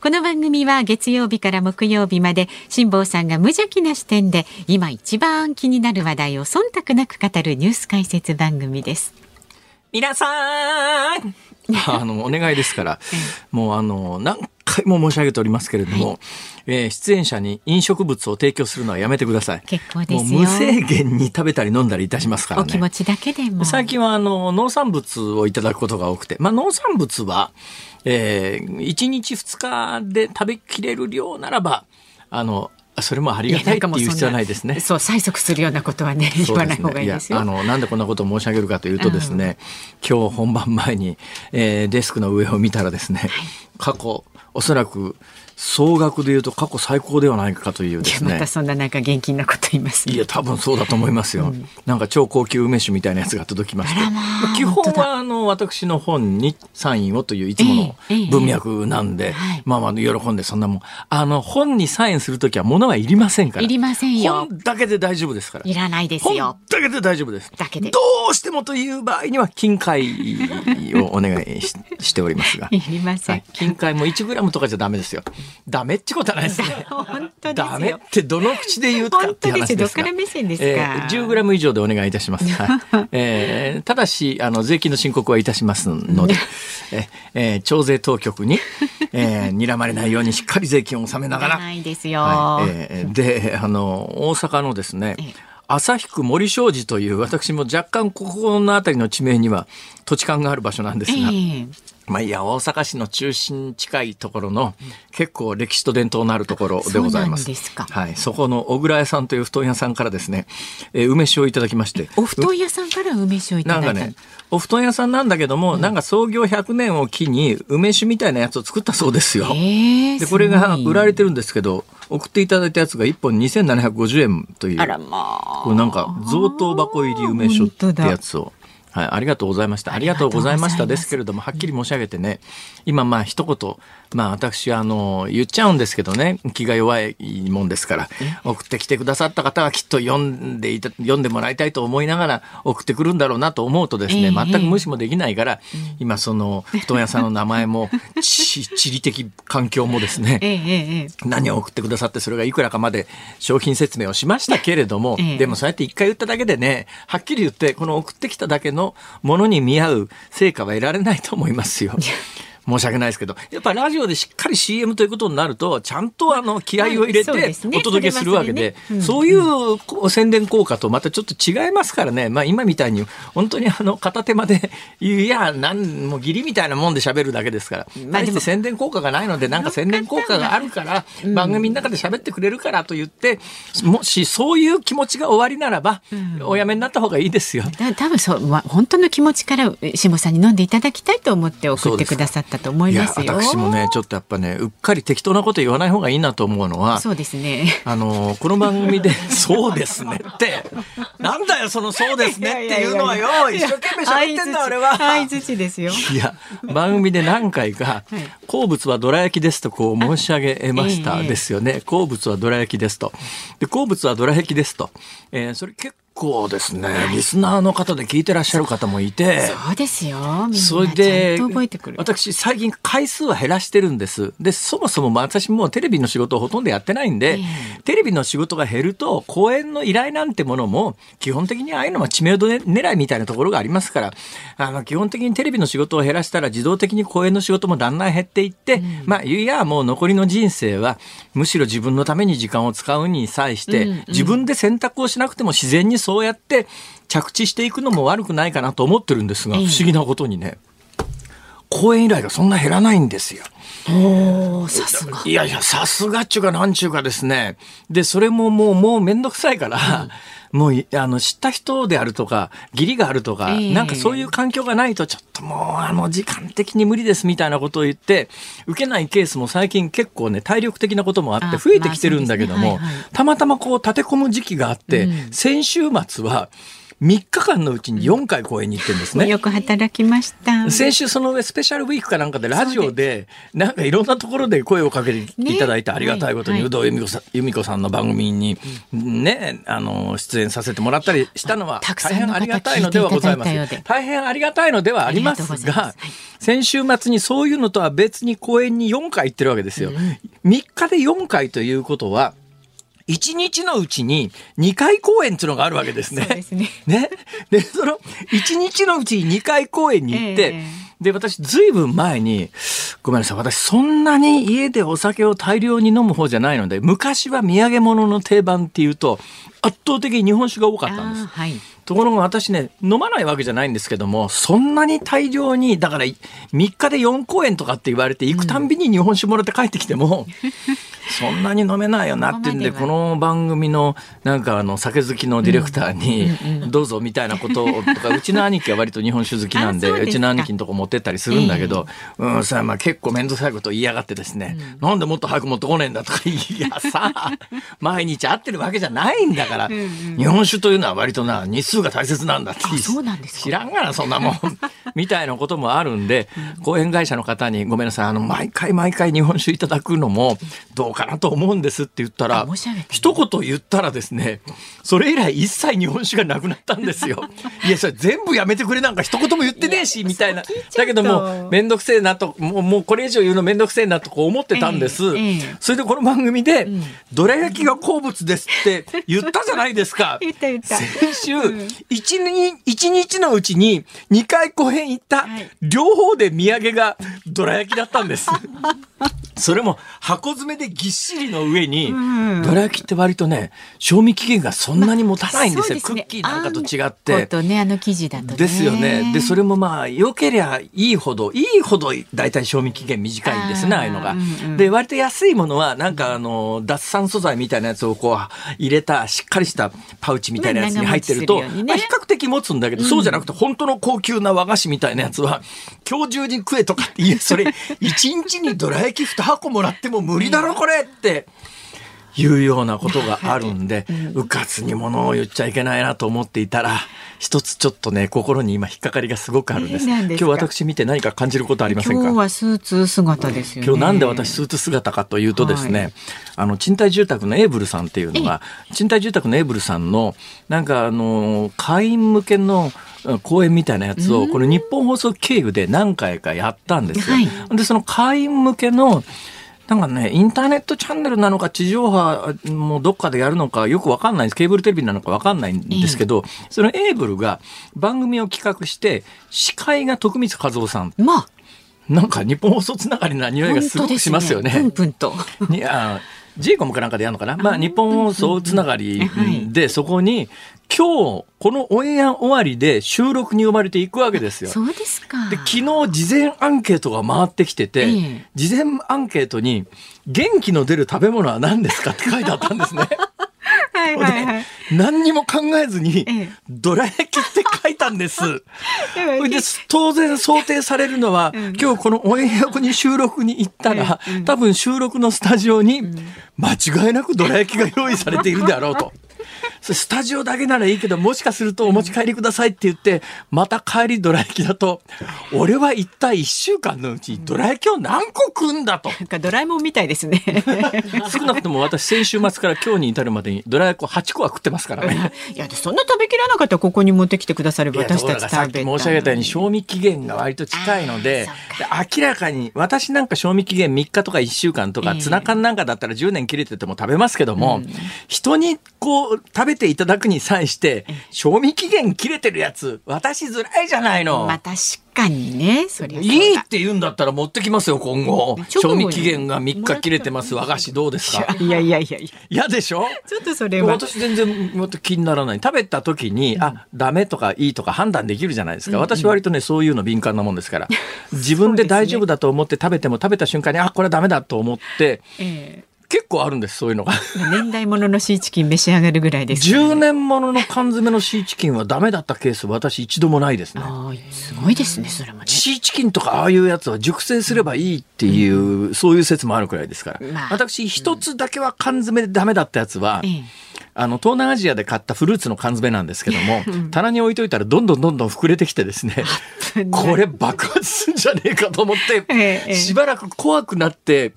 [0.00, 9.12] この番組は月曜日から木曜日まで辛坊さんが無邪気な視点で今一番気になる話題を忖度なく語るニュース解説番組です。
[9.90, 11.34] 皆さん
[11.86, 13.00] あの、お願いですから、
[13.50, 16.18] もうあの、何回も申し上げておりますけれども、はい、
[16.66, 19.62] えー、出演者に飲食物を提供するのはやめてください。
[19.66, 22.66] 結構です無制限に食べたり飲んだりいたしますからね。
[22.68, 23.64] お気持ちだけでも。
[23.64, 27.50] 最近はあの、農産物をいただくことが多くて、まあ農産物は、
[28.04, 31.84] えー、1日2日で食べきれる量ならば、
[32.30, 32.70] あの、
[33.02, 34.80] それもありがたいっていう必要はないですね。
[34.80, 37.38] そう催促するようなことはね言わない方がいいですよ。
[37.38, 39.56] あのなんでこんなことを申し上げるかというとですね、
[40.10, 41.18] うん、今日本番前に、
[41.52, 43.30] えー、デスクの上を見たらですね、はい、
[43.78, 44.24] 過去
[44.54, 45.16] おそらく
[45.60, 48.34] 総額でいうと過去最高ではないかというですね。
[48.34, 51.46] またそんななんか現金なこと言います、ね、いや多分そうだと思いますよ。
[51.46, 54.20] うん、なんか超高級梅酒みたいなやつが届きまして、ま
[54.52, 57.96] あ、基本はあの私の本にサインをといういつもの
[58.30, 63.64] 文脈なんで、えーえーはい、まあまあ喜んでそんなもんあの本にサインするときは物はいりませんから。
[63.64, 64.46] いりませんよ。
[64.46, 65.64] 本だけで大丈夫ですから。
[65.68, 66.56] いらないですよ。
[66.70, 67.50] 本だけで大丈夫です。
[67.56, 67.90] だけで。
[67.90, 67.98] ど
[68.30, 70.06] うしてもという場合には金塊
[70.94, 72.68] をお願いししておりますが。
[72.72, 73.34] いりません。
[73.34, 75.22] はい、金塊も1グラムとかじゃダメですよ。
[75.68, 76.86] ダメってことことないですね。
[76.90, 80.02] 本当ダメってどの口で言うかって話ですか。
[80.02, 80.66] どっから目線ですか？
[80.66, 82.48] えー、10グラム以上でお願いいたします。
[82.52, 82.66] は
[83.02, 86.34] い、えー、ただしあの税金の申告はいたしますので、
[86.92, 88.58] ええー、徴税当局に、
[89.12, 91.58] えー、睨まれないようにしっかり税金を納めながら。
[91.58, 92.20] ないですよ。
[92.22, 95.16] はい、えー、であの大阪のですね。
[95.70, 99.66] 旭区森商事という私も若干ここの辺りの地名には
[100.06, 101.68] 土地勘がある場所なんですが、えー、
[102.08, 104.74] まあ、いや、大阪市の中心近いところの、
[105.12, 107.52] 結構歴史と伝統のあるところでございます。
[107.54, 108.16] すはい。
[108.16, 110.46] そこの小倉屋さんという布団屋さんからですね、
[110.92, 112.08] えー、梅酒をいただきまして。
[112.16, 114.14] お布団屋さんから梅酒をいただいたなんかね、
[114.50, 119.46] お布団屋さんなんだけども、うん、なんか創業100年を機に梅酒みたいなやつを作ったそうですよ。
[119.50, 124.80] えー、で、これが売られてるんですけど、送っていただいたやつが1本2750円という。
[124.80, 125.60] あらまあ。
[125.64, 128.52] これなんか贈答箱入り梅酒ってやつを。
[128.90, 129.92] はい、ありがとうございました。
[129.92, 132.40] ありがとうございましたですけれども、はっきり申し上げてね、
[132.86, 133.76] 今まあ一言、
[134.14, 136.38] まあ私あの言っちゃうんですけどね。
[136.54, 137.16] 気が弱い
[137.50, 138.08] もんですから。
[138.44, 145.60] 送ってきてくださった方はきっと読んでいた読んでもらいたいと思いながら送ってくるんだろうなと思うとですね、全く無視もできないから、
[145.98, 147.90] 今その布団屋さんの名前も
[148.22, 153.06] 地理的環境もですね、何を送ってくださってそれがいくらかまで
[153.38, 161.96] 商品説明をしましたけれども、でもそうやって一回言っただけでねはっきり言ってこの送ってきただけのものに見合う成果は得られないと思いますよ。
[162.68, 174.70] 申し訳ないですけど、やっぱりラジオでしっかり CM ということになると、ちゃんとあの気合を入れてお届けするわけで、そういう宣伝効果とまたちょっと違いますからね、まあ今みたいに本当にあの片手まで、
[175.00, 175.78] いや、なん
[176.08, 183.38] もう義理みたいなもんで喋るだけですから、まあ、して宣伝効果がないので、なんか宣伝効果があるから、番組の中で喋ってくれるからと言って、
[183.84, 186.02] もしそういう気持ちが終わりならば、
[186.42, 187.64] おやめになった方がいいですよ。
[187.96, 193.26] 多分そう、まあ、本当の気持ちから下さんに飲んでいただきたいと思って送ってくださったと思いますよ。
[193.26, 200.64] 私もねちょっとやっぱねうっかり適当なこと言わない方がいいなと思うのはそうですねあのこの番組で「そうですね」 って
[201.18, 204.98] なんだよその「そうですね」っていうのはよ一生懸命喋ってんだ俺は。
[205.28, 205.92] ですよ。
[206.12, 208.04] いや番組で何回か
[208.46, 211.82] 「好物はどら焼きです」とこう申し上げましたですよね。
[211.84, 213.12] 好物はどら焼きですと。
[213.58, 214.90] で好物はどら焼きですと。
[215.32, 219.46] えー、それ結構構ですね、リスナーの方で聞いてらっしゃる方もいて。
[219.46, 220.18] そうですよ。
[220.52, 221.38] それで、
[221.96, 224.34] 私最近回数は減らしてるんです。
[224.40, 234.12] で、そもそも私もテレビの仕事をほとんどやってないんで、えー、テレビの仕事が減ると、公演の依頼なんてものも、基本的にああいうのは知名度狙いみたいなところがありますから、
[234.56, 240.98] あの、基本的にテレビの仕事を減らしたら自動的に公演の仕事もだんだん減っていって、うん、まあ、いや、もう残りの人生は、
[241.34, 246.66] むしろ自分のために時間を使うに際して、うんうん、自分で選択をしなくても自然にそうやって
[247.08, 250.56] 着地していくのも悪くないかなと思ってるんですが、不思議なことにね、
[251.68, 253.44] 公演依頼がそんな減らないんですよ。
[254.68, 255.20] さすが。
[255.26, 257.58] いやいや、さすがっちゅうかなんちゅうかですね。
[257.90, 260.10] で、それももう、もうめんどくさいから、うん
[260.52, 268.28] もう、あの、知った人であるとか、義理があるとか、えー、なんかそういう環境がないと、ちょっともう、あの、時間的に無理ですみたいなことを言って、
[268.66, 272.78] 受けないケースも最近結構ね、体力的なこともあって増えてきてるんだけども、
[273.12, 276.48] たまたまこう、立て込む時期があって、うん、先週末は、
[277.00, 279.28] 3日間のうちに4回公演に行ってるんですね。
[279.28, 280.68] よく働きました。
[280.70, 286.64] 先週その上スペシャルウィークかなんかでラジオでなんかいろんなところで声をかけていただいてありがたいことにはい。
[286.64, 288.58] 有働由美子さん由美子さんの番組に
[288.92, 295.94] ねあの出演させてもらったりしたのは大変ありがたいのではございます大変ありがたいのではありますが
[296.40, 299.92] 先週末にそういうのとは別に公演に4回行ってるわけですよ。
[300.44, 302.34] 3日で4回ということは
[303.08, 306.26] 1日のうちに2回公演っていうのがあるわけですね。
[306.26, 307.10] ですね ね。
[307.50, 307.98] で、その
[308.32, 312.50] 1日のうちに2回公演に行って、ええで、私ずいぶん前に、
[313.04, 319.20] ごめんなさい、私そんなに家でお酒を大量に飲む方じゃないので、昔は土産物の定番っていうと、
[319.62, 321.26] 圧倒的に日本酒が多かったんです。
[321.26, 321.54] はい。
[321.84, 326.14] ところが私ね、飲まないわけじゃないんですけども、そんなに大量に、だから3
[326.52, 330.26] 日で4公演とかって言われて、行くたんびに日本酒もらって帰ってきても、
[331.18, 341.86] そんなに飲めないよなっていうんで、この番組のなんかあの酒好きのディレクターに、どうぞみたいなことをとか、 うちの兄貴は割と日本酒好きなんで、うちの兄貴のとこ持ってったりするんだけど、
[342.18, 347.12] うん、さまあ結構面倒くさいこと言いやがってですね、なんでもっと早く持ってこねえんだとか、いやさ、
[347.80, 353.42] 毎日会ってるわけじゃないんだから、日本酒というのは割とな、日数が大切なんだってあそうなんですか。
[353.44, 354.34] 知らんがな、そんなもん。
[354.94, 356.28] みたいなこともあるんで、
[356.64, 360.38] 講演会社の方に、ごめんなさい、あの、毎回毎回日本酒いただくのも、
[360.74, 362.46] どうかなと思うんですって言ったら
[362.90, 364.40] 一言言ったらですね、
[364.88, 367.28] それ以来一切日本酒がなくなったんですよ。
[367.62, 370.42] いや、それ全部やめてくれなんか一言も言ってねえし、みたいな。
[370.42, 375.14] だけどもう、めんどくせえなと、もう、もうこれ以上言うのめんどくせえなとこう思ってたんです。
[375.14, 376.66] ええええそれでこの番組で、
[377.12, 380.16] どら焼きが好物ですって言ったじゃないですか。
[380.22, 381.34] 言った言った先週、
[381.90, 386.96] 一日一日のうちに2回公演行った、はい両方で土産が
[387.26, 388.30] どら焼きだったんです。
[389.36, 395.80] それも箱詰めでぎっしりの上に、んどら焼きって割とね、賞味期限がそんなに持たないんですよ。
[395.80, 397.20] そうクッキーなんかと違っあんて。
[397.22, 398.36] ことね、あの生地だとね。
[398.36, 399.12] ですよね。
[399.12, 404.12] で、それもまあ、良けりゃいいほど、いいほど、だいたい賞味期限短いんですね、あーああいうのが。
[404.12, 404.22] うんう
[404.54, 408.18] んで、割と安いものは、なんかあの、脱酸素剤みたいなやつをこう、
[408.58, 409.70] 入れた、しっかりした
[410.00, 415.42] パウチみたいなやつに入ってると、まあねまあ比較的持つんだけど、そうじゃなくて、本当の高級な和菓子みたいなやつは、
[415.88, 421.26] 今日中に食えとかって、いや、それ、一日にどら焼き2箱もらっても無理だろ、これって。
[422.18, 426.76] いうようなことがあるんで、うかつにものを言っちゃいけないなと思っていたら、
[427.18, 429.86] 一つちょっとね、心に今引っかかりがすごくあるんです。
[429.86, 430.06] ですか？
[430.06, 432.02] 今日私見て何か感じることありませんか？
[432.02, 433.66] 今日はスーツ姿ですよね。
[433.66, 435.92] 今日なんで私スーツ姿かというとですね、はい。
[436.36, 438.40] あの賃貸住宅のエーブルさんっていうのが
[438.72, 440.14] 賃貸住宅のエーブルさんの
[440.48, 442.70] なんかあの会員向けの
[443.04, 447.16] うん講演みたいなやつをこれ日本放送経由で何回かやったんですよ。
[447.16, 447.56] はい。
[447.56, 449.04] でその会員向けの
[449.68, 454.34] なんかね、インターネットチャンネルなのか地上波もどっかでやるのかよくわかんないんです。
[454.34, 457.38] ケーブルテレビなのかわかんないんですけど、そのエーブルが
[457.76, 460.94] 番組を企画して、司会が徳光和夫さん。
[460.96, 461.28] まあ、
[461.88, 464.50] なんか日本放送つながりな匂いがすごくしますよね。
[464.50, 465.14] プンプンと。
[465.50, 466.00] にあ
[466.38, 469.52] ジーコムかなんかでやるのかな、まあ、日本放送つながりはい。
[469.52, 470.28] で、そこに、
[470.74, 474.50] 今日、このオンエア終わりで収録に呼ばれていくわけですよ。
[474.50, 475.28] そうですか。
[475.30, 479.66] で、昨日事前アンケートが回ってきてて、ええ事前アンケートに、
[480.06, 482.88] 元気の出る食べ物は何ですかって書いてあったんですね。
[483.72, 484.42] はいはいはい。
[484.42, 488.20] で何にも考えずにええ、どら焼きって書いたんです。
[488.94, 489.38] でで
[489.68, 495.82] 当然想定されるのは、うん今日このオンエア後に収録に行ったら、多分収録のスタジオに
[496.36, 498.92] 間違いなくどら焼きが用意されているであろうと。
[499.60, 504.80] スタジオだけならいいけど、もしかするとお持ち帰りくださいって言って、また帰りどら焼きだと、
[505.32, 508.88] 俺は一体一週間のうちどら焼きを何個食うんだと。
[508.88, 510.22] なんかドラえもんみたいですね。
[511.12, 515.12] 少なくとも私先週末から今日に至るまでにどら焼きを8個は食ってますからね。
[515.34, 521.28] いや、そんな食べきらなかったらここに持ってきてくだされば私たち食べ申し上げたように賞味期限が割と近いので
[521.96, 527.62] 明らかに私なんか賞味期限3日とか1週間とか、ええツナ缶なんかだったら10年切れてても食べますけども、
[528.08, 534.26] 人にこう食べていただくに際して賞味期限切れてるやつ渡しづらいじゃないの。
[534.26, 534.56] まあ確
[534.94, 538.36] かにね、そりゃいいって言うんだったら持ってきますよ今後。
[538.48, 540.34] 賞に味期限が3日切れてます。
[540.34, 541.36] 和菓子どうですか？
[541.38, 542.08] いやいやいやいや。
[542.28, 542.84] 嫌でしょ？
[543.06, 543.72] ちょっとそれは。
[543.72, 545.40] 私全然もっと気にならない。
[545.42, 550.68] 食べた時に、あダメとかいいとか判断できるじゃないですか、私割とねそういうの敏感なもんですから。
[551.12, 556.92] 自分で大丈夫だと思って食べても食べた瞬間にあこれダメだと思ってえ結構あるんですそういうのが。
[556.92, 563.62] え年代物のシーチキン召し上がるぐらいですね、10年ものの缶詰のシーチキンはダメだったケース私一度もないですね。
[564.10, 565.24] すごいですね、それもね。
[565.26, 570.28] シーチキンとかああいうやつは熟成すればいいっていう、そういう説もあるくらいですから、まあ。
[570.30, 573.24] 私一つだけは缶詰でダメだったやつは、ええ。
[573.74, 576.42] あの、東南アジアで買ったフルーツの缶詰なんですけども、
[576.72, 579.04] 棚に置いといたらどんどんどんどん膨れてきてですね、
[579.70, 581.76] これ爆発すんじゃねえかと思っ
[582.06, 584.12] て、 しばらく怖くなって、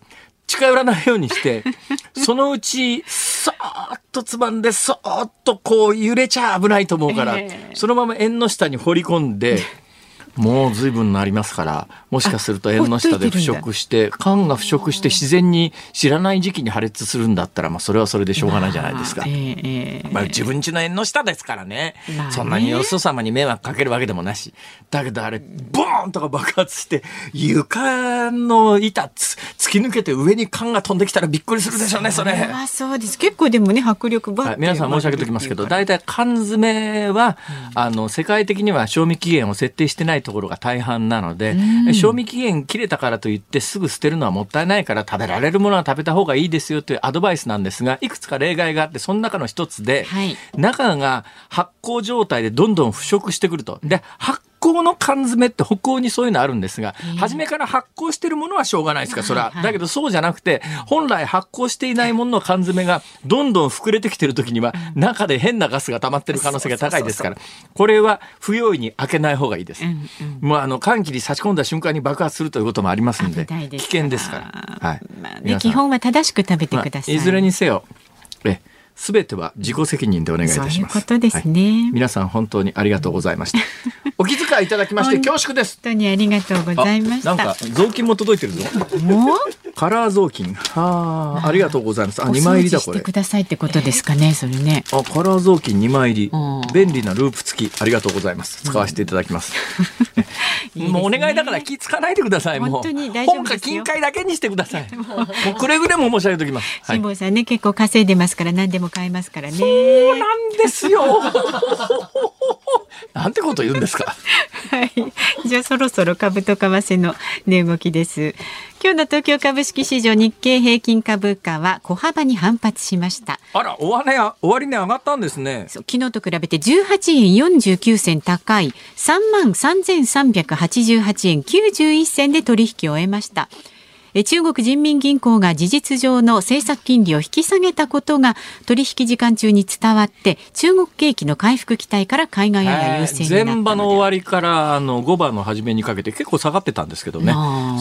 [0.51, 1.63] 近寄らないようにして、
[2.13, 7.37] そのうち、そーっとつまんで、そーっとこう揺れちゃ危ないと思うから、
[7.73, 9.59] そのまま縁の下に放り込んで、
[10.35, 19.25] もう随分なりますからもしかすると縁の下で腐食して肝が腐食して自然に知らない時期に破裂するんだったら、まあ、それはそれでしょうがないじゃないですか。
[20.11, 21.95] まあ、自分家の縁の下ですからね,、
[22.31, 24.53] そんなによそ様に迷惑かけるわけでもなし。
[24.89, 32.33] だけどあれボーンとか爆発して床の板つ突き抜けて上に缶が飛んできたらびっくりするでしょうねそれ。
[32.33, 33.17] あそうです。
[33.17, 37.37] 結構でもね迫力ば、はい、皆さん申し上げておきますけど大体缶詰は、
[37.73, 41.55] うん、あの世界的には賞味期限を設定してないいところが大半なので、
[41.93, 53.79] 賞味期限切れたからといってすぐ捨てるのはもったいないから食べられるものは食べた方がいいですよというアドバイスなんですが、いくつか例外があって、その中の一つで、はい、中が発酵状態でどんどん腐食してくると。
[53.83, 59.51] で、発酵の缶詰って北欧にそういうのあるんですが、初めから発酵してるものはしょうがないですか、それは。
[59.63, 67.37] だけどそうじゃなくて、本来発酵していないものの缶詰がどんどん膨れてきてる時には、中で変なガスが溜まってる可能性が高いですから、
[67.73, 69.83] これは不用意に開けない方がいいです。
[70.41, 74.89] もうあの、寒気に差し込んだ瞬間に爆発するということもありますんで、危険ですから。
[74.89, 75.01] はい。
[75.21, 77.15] まあね、基本は正しく食べてください。
[77.15, 77.83] いずれにせよ、
[78.43, 78.61] え、
[78.95, 80.75] すべては自己責任でお願いいたします。
[80.75, 83.59] そういうことですね、はい、皆さん本当にありがとうございました。
[84.17, 85.79] お気遣いいただきまして恐縮です。
[85.83, 88.99] 本当にありがとうございましなんか雑巾も届いてるぞ。
[88.99, 89.37] もう？
[89.75, 90.53] カラー雑巾。
[90.53, 92.21] はあ、ありがとうございます。
[92.23, 92.97] あ、二枚入りだこれ。
[92.97, 94.83] してくださいってことですかね、それね。
[94.91, 96.31] あ、カラー雑巾二枚入り。
[96.73, 97.81] 便利なループ付き。
[97.81, 98.63] ありがとうございます。
[98.63, 99.53] 使わせていただきます。
[100.75, 102.59] もうお願いだから気付かないでください。
[102.59, 104.87] もう本当に大丈夫本か金塊だけにしてください。
[105.59, 106.81] くれぐれも申し上げておきます。
[106.85, 109.57] 辛坊さんね、結構稼いでますから何でも買えますからね。
[109.57, 111.21] そうなんですよ。
[113.13, 114.15] なんてこと言うんですか。
[114.69, 114.91] はい。
[115.45, 118.35] じゃあそろそろ株と為替の値動きです。
[118.83, 123.39] 今日の東京株式市場日経平均株価は小幅に反発しました。
[123.53, 125.65] あら、終値終値上がったんですね。
[125.67, 133.49] 昨日と比べて18円49銭高い3万3388円91銭で取引を終えました。
[134.25, 147.33] 中国人民銀行が事実上の政策金利を引き下げたことが取引時間中に伝わって中国景気の回復期待から海外や優勢になった前場の終わりからあの5番の初めにかけて結構下がってたんですけどね。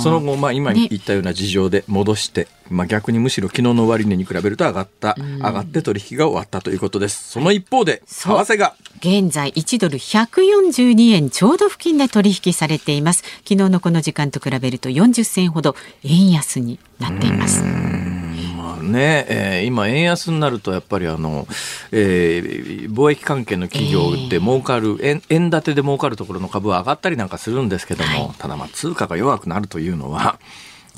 [0.03, 7.31] その後、まあ、今言ったような事情で戻して、ね、まあ、逆にむしろ昨日の終値に比べると上がった、上がって取引が終わったということです。
[7.31, 8.75] その一方で為替が。
[9.01, 13.25] 現在1ドル142円ちょうど付近で取引されています。
[13.45, 15.75] 昨日のこの時間と比べると40銭ほど
[16.05, 17.65] 円安になっています。
[18.57, 21.49] まあね、えー、今円安になるとやっぱりあの、
[21.93, 30.39] えー、貿易関係の企業で儲かる、えー、円円建てで儲かるところの株は上がったりなんかするんですけども、はい、ただまあ通貨が弱くなるというのは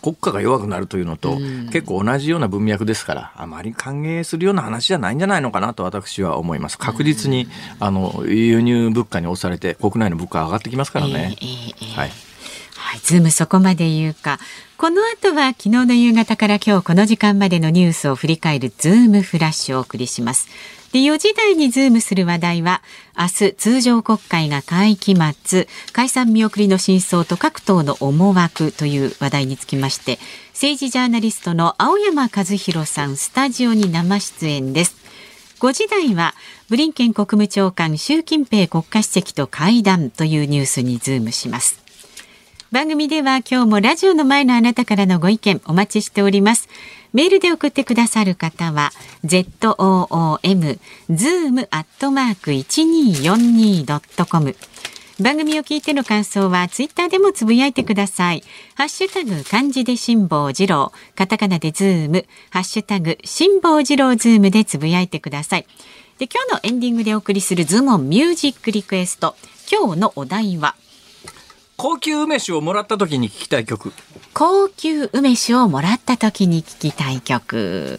[0.03, 1.39] 国家が弱くなるというのと、
[1.73, 6.77] 結構同じような文脈ですから、あまり歓迎するような話じゃないんじゃないのかなと私は思います。
[6.77, 7.47] 確実に、
[7.79, 11.37] あの、輸入物価に押されて、国内の物価上がってきますからね。
[11.95, 12.11] はい。
[12.75, 14.41] はい、ズームそこまで言うか。
[14.77, 20.49] この後は昨日の夕方から今日この時間までのニュースを振り返るズームフラッシュをお送りします。
[20.93, 22.83] で、4時台にズームする話題は、
[23.19, 30.19] 明日通常国会が会期末、解散見送りの真相と各党の思惑という話題につきまして、
[30.53, 34.97] 政治ジャーナリストの青山和弘さん、スタジオに生出演です。
[35.61, 36.35] 5時台は、
[36.69, 41.83] ブリンケン国務長官、習近平国家主席と会談というニュースにズームします。
[42.73, 46.71] 番組では今日もラジオの前のあなたからのご意見お待ちしております。
[47.13, 48.91] メールで送ってくださる方は
[49.25, 50.79] zoom
[51.11, 54.57] zoom アットマーク一二四二ドットコム
[55.21, 58.43] 番組を聞いての感想はツイッターでもつぶやいてください。
[58.75, 65.67] ハッシュタグ漢字で辛坊治郎、カタカナでズーム、ハッシュタグ辛坊治郎ズームでつぶやいてください。
[66.19, 69.37] で今日のエンディングでお送りするズームミュージックリクエスト。
[69.71, 70.75] 今日のお題は？
[71.77, 73.93] 高級梅酒をもらった時に聞きたい曲
[74.35, 77.99] 高級梅酒をもらった時に聞きたい曲。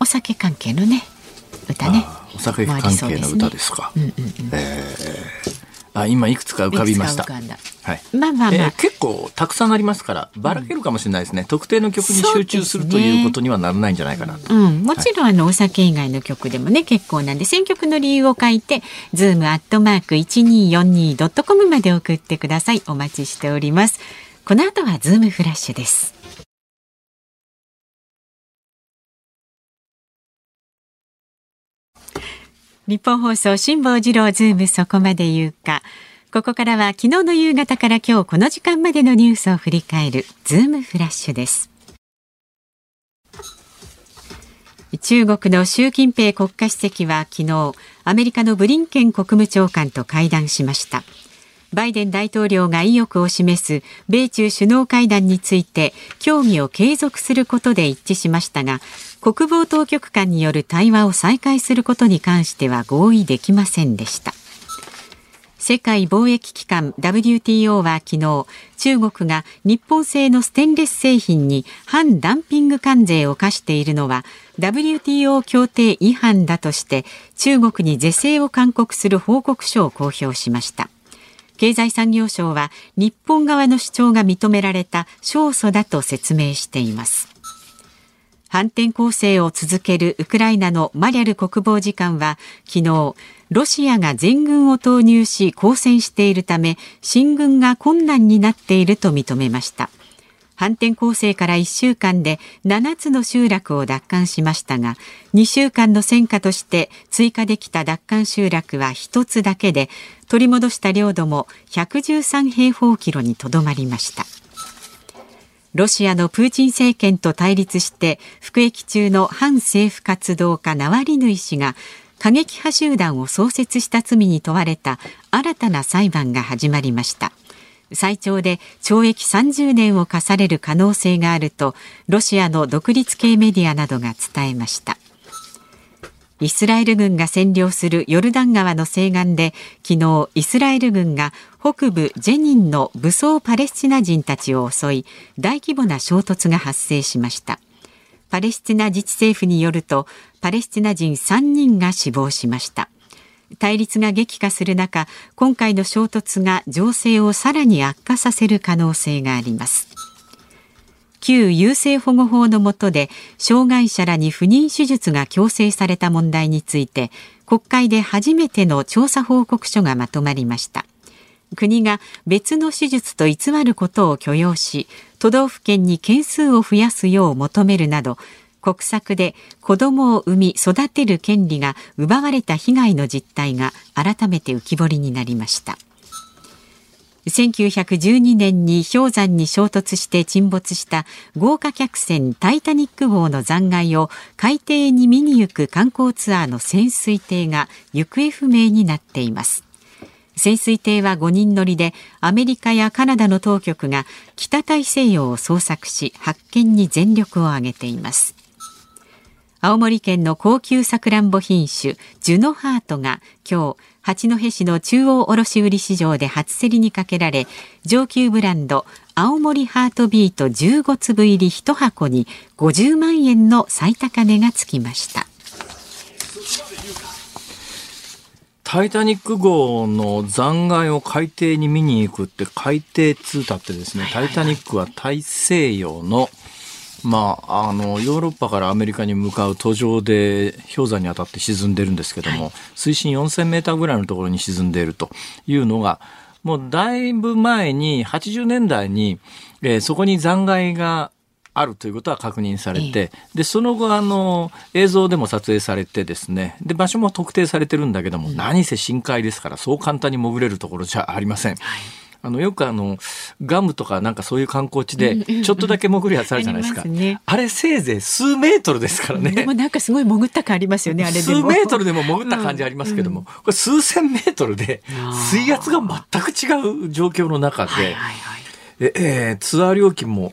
[0.00, 1.02] お酒関係のね
[1.68, 2.04] 歌ね。
[2.34, 4.12] お酒関係の歌ですか、ね。
[4.16, 5.66] うんうんうん、えー。
[5.96, 7.24] あ今いくつか浮かびました。
[7.24, 7.38] は
[7.94, 8.16] い。
[8.16, 11.42] まあまあまあ、えー、結構たくさんありますからばらけるかもしれないですね。
[11.42, 18.82] うん、特定の曲に集中するということにはならないんじゃないかなう、ね、うん、もちろんあのお酒以外の曲でもね結構なんで選曲の理由を書いて
[19.14, 22.82] ズームアットマーク一二四二ドットコムまで送ってください。
[22.86, 23.98] お待ちしております。
[24.48, 26.14] この後はズームフラッシュです。
[32.86, 35.82] ニッポン放送辛坊治郎ズームそこまで言うか。
[36.32, 41.68] ここからは昨日の夕方から今日この時間までのニュースを振り返るズームフラッシュです。
[45.02, 47.72] 中国の習近平国家主席は昨日
[48.04, 51.02] アメリカのブリンケン国務長官と会談しました。
[51.72, 58.80] バイデン大統領が意欲を示す米中首脳会談について協議を継続することで一致しましたが
[59.20, 64.32] 国防当局間による対話を再開することに関しては合意できませんでした。
[65.66, 68.46] 世界貿易機関 WTO は昨日
[68.76, 74.24] 中国が日本製のステンレス製品に反ダンピング関税を課しているのは
[74.60, 77.04] WTO 協定違反だとして
[77.34, 80.88] 中国に是正を勧告する報告書を公表しました。
[81.56, 87.28] 経済産業省は日本側の主張が認められた勝訴だと説明しています。
[88.48, 93.14] 反転攻勢を続けるウクライナのマリャル国防次官は昨日
[93.50, 99.90] ロシアが全軍を投入し抗戦しているため進軍が困難になっていると認めました。
[100.56, 104.96] 反転攻勢から1週間で7つの集落を奪還しましたが
[105.34, 109.90] 2週間の戦果として追加できた奪還集落は1つだけで
[110.28, 114.24] 取り戻した領土も113平方キロにとどまりました。
[115.74, 121.76] ロシアのプーチン政権と対立して服役中の反政府活動家ナワリヌイ氏が
[122.18, 124.98] 過激派集団を創設した罪に問われた
[125.30, 127.32] 新たな裁判が始まりました。
[127.92, 131.74] 最長で懲役30年を課される可能性があると
[132.08, 134.96] ロシアの独立系メディアなどが伝えました。
[136.38, 145.06] イスラエル軍が占領するヨルダン川の西岸で昨日イスラエル軍が北部ジェニンの武装パレスチナ人たちを襲い
[145.38, 147.58] 大規模な衝突が発生しました。
[148.28, 150.06] パレスチナ自治政府によると
[150.42, 152.90] パレスチナ人3人が死亡しました。
[153.58, 160.15] 対立が激化する中今回の衝突が情勢をさらに悪化させる可能性があります。
[161.20, 167.10] 旧優生保護法の下で障害者らに不妊手術が強制された問題について
[167.46, 170.84] 国会で初めての調査報告書がまとまりました。
[171.54, 178.18] 国が別の手術と偽ることを許容し都道府県に件数を増やすよう求めるなど
[178.60, 185.78] 国策で子どもを産み育てる権利が奪われた被害の実態が改めて浮き彫りになりました。
[187.26, 191.04] 1912年に氷山に衝突して沈没した
[191.36, 199.64] 豪華客船タイタニック号の残骸を海底に見に行く観光ツアーの潜水艇が行方不明になっています。
[200.36, 204.04] 潜水艇は5人乗りでアメリカやカナダの当局が
[204.36, 208.36] 北大西洋を捜索し発見に全力を挙げています。
[209.60, 217.48] 青森県の高級さくらんぼ品種ジュノハートが今日八戸市の中央卸売市場で初競りにかけられ
[217.84, 225.26] 上級ブランド青森ハートビート15粒入り1箱に50万円の最高値がつきました。
[228.62, 236.30] タイタニック号の残骸を海底に見に行くって海底通達ってですね、タイタニックは大西洋の
[237.06, 245.08] まあ、あのヨーロッパからアメリカに向かう途上で氷山に当たって沈んでるんですけども、はい、水深4000メーターぐらいのところに沈んでいると
[245.46, 246.00] いうのが
[246.42, 249.20] もうだいぶ前に80年代に、
[249.62, 251.12] えー、そこに残骸が
[251.54, 261.54] あるということは確認されて、でその後あの映像でも撮影されてですねで場所も特定されてるんだけども、うん、何せ深海ですからそう簡単に潜れるところじゃありません。
[261.54, 262.98] はいあのよくあの
[263.44, 266.82] ガムとかなんかそういう観光地でちょっことだけ潜るやつあるじゃないですか。
[266.84, 269.30] あね、あれせいぜい数メートルですからね。
[269.30, 271.04] でもなんかすごい潜った感ありますよね。
[271.04, 273.26] あれ数メートルでも潜った感じありますけども、うん。
[273.26, 274.82] うん、これ数千メートルで
[275.30, 280.32] 水圧が全く違う状況の中で、はいはいはい、えー、ツアー料金も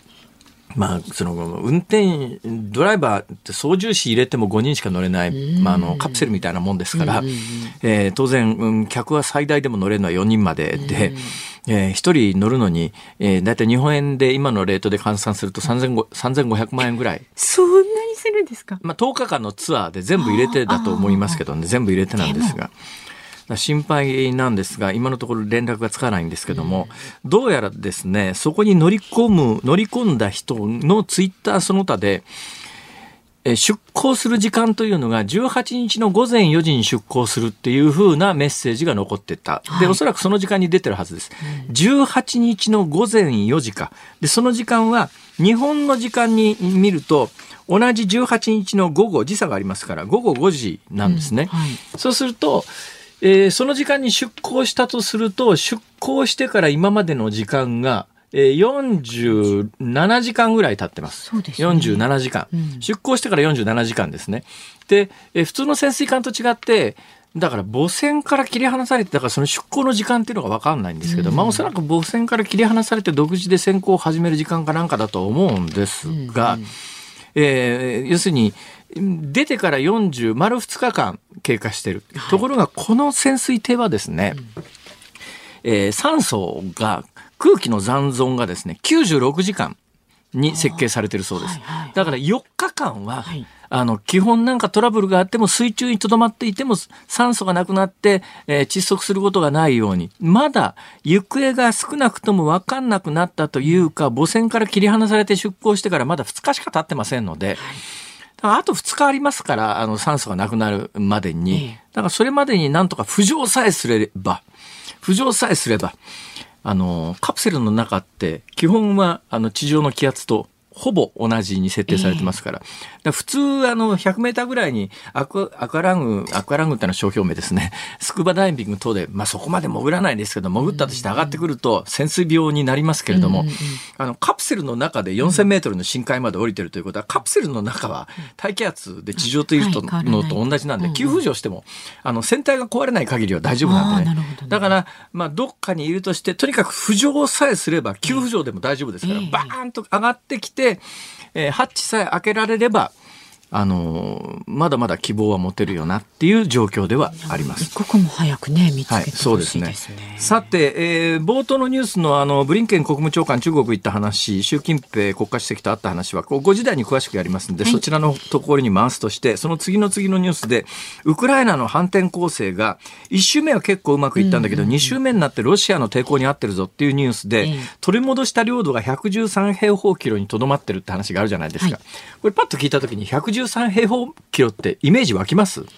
[0.75, 7.21] まあ、その運転ドライバーって操縦士入れても5人しか乗れない、まあ、あのカプセルみたいなもんですから、
[7.83, 11.13] えー、当然、うん、客は最大でも乗れるのは4人までで、
[11.67, 17.21] えー、1人乗るのに、えー、大体日本円で今のレートで換算すると3500万円ぐらい。
[17.35, 21.65] そんなにするんですか、まあ、10日間のツアーで全部入れてだと思いますけどね。
[21.65, 22.69] 全部入れてなんですが。
[23.55, 26.87] 心配なんですが今のところ連絡がつかないんですけども、
[27.25, 32.23] どうやらですねそこに乗り込む乗り込んだ人のツイッターその他で
[33.55, 39.61] 出航する時間というのが18日の午前4時に出航するっていうふうなメッセージが残ってた。
[39.81, 41.31] で、おそらくその時間に出てるはずです。
[41.71, 43.91] 18日の午前4時か。
[44.21, 47.29] で、その時間は日本の時間に見ると
[47.67, 51.49] 同じ18日の午後時差がありますから午後5時なんですね。
[51.51, 52.63] うんはいそうすると、
[53.21, 61.25] えーその時間に出航したとすると出航してから今までの時間が、えー47時間ぐらい経ってます。
[61.29, 61.67] そうですね。
[61.67, 62.79] 47時間、うん。
[62.81, 64.43] 出航してから47時間ですね。
[64.87, 66.95] で、えー普通の潜水艦と違って
[67.35, 76.57] だから母船から切り離されてだからその出航の時間っていうのが分かんないんですけど、まあおそらく母船から切り離されて独自で潜航を始める時間かなんかだと思うんですが、
[77.35, 78.53] えー要するに
[78.95, 84.35] 出てから40丸2日間経過してる、ところがこの潜水艇はですね、
[85.63, 87.03] えー酸素が
[87.43, 89.75] 空気の残存がですね96時間
[90.33, 93.45] に設計されてるそうです、はいはいだから4日間は、はい。
[93.69, 96.75] あの基本なんかトラブルがあっても水中にとどまっていても
[97.07, 107.57] 酸素がなくなって、えー窒息することがないようにまだ行方が少なくとも分かんなくなったというか母船から切り離されて出港してからまだ2日しか経ってませんので、
[108.37, 111.79] だからあと2日ありますからあの酸素がなくなるまでに、ええ。
[111.93, 114.41] だからそれまでになんとか浮上さえすれば
[115.01, 115.93] 浮上さえすれば
[116.63, 122.59] あのカプセルの中って基本はあの地上の気圧とほぼ同じに設定されてますから。
[122.59, 122.67] だか
[123.05, 127.71] ら普通、あの、100メーターぐらいにアクアクアラング、アクアラングってのは商標名ですね。
[127.99, 133.57] スクーバダイビング等で、まあそこまで潜らないですけど、潜ったとして上がってくると潜水病になりますけれども、うんうんうん。
[133.97, 138.07] あの、カプセルの中で4000メートルの深海まで降りてるということは、カプセルの中は
[138.37, 141.63] 大気圧で地上というのと同じなんで、急浮上しても、
[142.03, 144.15] あの、船体が壊れない限りは大丈夫なんでね。
[144.15, 149.29] ねだから、まあ、どっかにいるとして、とにかく浮上さえすれば、急浮上でも大丈夫ですから、ええ。
[149.29, 150.62] バーンと上がってきて、
[151.33, 152.91] えーハッチさえ開けられれば、
[153.55, 157.63] あのーまだまだ希望は持てるよなっていう状況ではあります。
[157.63, 160.15] 一刻も早くね見つはい、けてほしいそうですねですね。
[160.17, 170.65] さて、えー冒頭のニュースのあのブリンケン国務長官中国行った話、習近平国家主席と会った話はこう5時台に詳しくやりますので、はいそちらのところに回すとして、その次の次のニュースで
[171.05, 172.77] ウクライナの反転攻勢が
[173.09, 181.75] 1周目は結構うまくいったんだけど、2周目になってロシアの抵抗にあってるぞっていうニュースで、ええ取り戻した領土が113平方キロにとどまってるって話があるじゃないですか。
[181.75, 181.83] はい
[182.23, 183.05] これパッと聞いた時に
[183.43, 185.63] 113平方キロってイメージ湧きます？
[185.63, 185.69] ちょ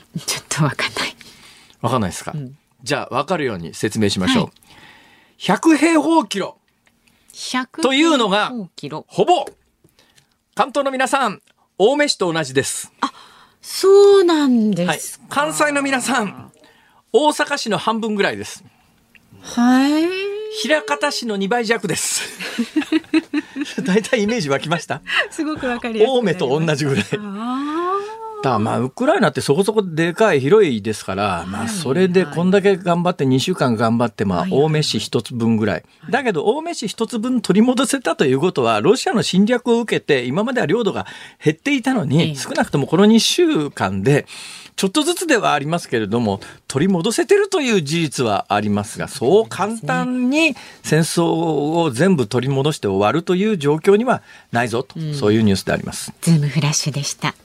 [0.42, 1.16] っとわかんない。
[1.82, 4.44] わかんないですか、んじゃあ分かるように説明しましょう。
[4.46, 4.54] はい
[5.38, 6.58] 100平方キロ
[7.34, 8.54] 100というのが。
[9.08, 9.46] ほぼ
[10.56, 11.42] 関東の皆さん
[11.78, 12.94] 青梅市と同じです。
[13.62, 16.54] そうなんではいす。、関西の皆さん
[17.12, 18.64] 大阪市の半分ぐらいです。
[19.46, 19.92] はい。
[20.68, 20.82] 枚。
[20.86, 22.24] 方市の2倍弱です。
[23.84, 26.14] 大体イメージ湧きましたすごくわかりやすい。
[26.14, 27.04] 青梅と同じぐらい。
[27.04, 35.84] だからまあウクライナってそこそこでかい広いですから、まあそれでこんだけ頑張って2週間頑張ってまあ青梅市一つ分ぐらい。
[36.10, 41.08] だけど青梅市一つ分取り戻せたということはロシアの侵略を受けて今までは領土が
[41.44, 44.28] 減っていたのに少なくともこの2週間で
[44.76, 51.26] ちょっとずつではありますけれども取り戻せてるという事実はありますがそう簡単に戦争
[51.82, 56.14] を全部取り戻して終わるという状況にはないぞと、そういうニュースであります。
[56.22, 57.36] ズームフラッシュでした。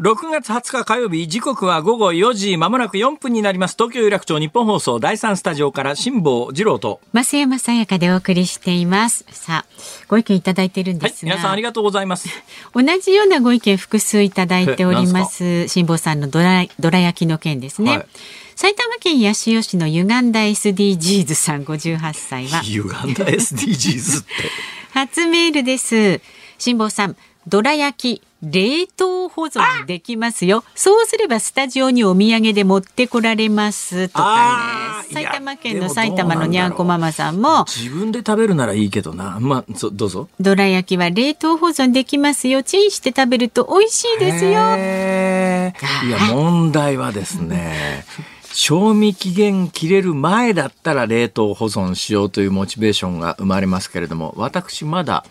[0.00, 9.24] 6月20日火曜日時刻は午後4時まもなく4分になります東京有楽町日本放送第3スタジオから辛坊治郎と増山さやかでお送りしています。
[9.32, 12.28] さあ、ご意見いただいているんはいですが、皆さんありがとうございます
[12.72, 15.66] 同じようなご意見複数いただいております。
[15.66, 17.90] 辛坊さんのどらどら焼きの件ですね。
[17.90, 18.06] はい
[18.54, 24.32] 埼玉県八潮市の歪んだ SDGs さん58歳は歪んだ SDGs って
[24.94, 26.20] 初メールです。
[26.58, 30.62] 辛坊さん、どら焼き冷凍保存できますよ。
[30.74, 35.14] そうすればスタジオにお土産で持ってこられますとかね。
[35.14, 42.62] 埼玉県の埼玉のにゃんこママさんも、自分で食べるならいいけどなまあそどうぞどら焼きは冷凍保存できますよ。
[42.62, 44.50] チンして食べると美味しいですよ。
[44.50, 48.04] いや問題はですね
[48.52, 55.24] 賞味期限切れる前だったら冷凍保存しようというモチベーションが生まれますけれども私まだ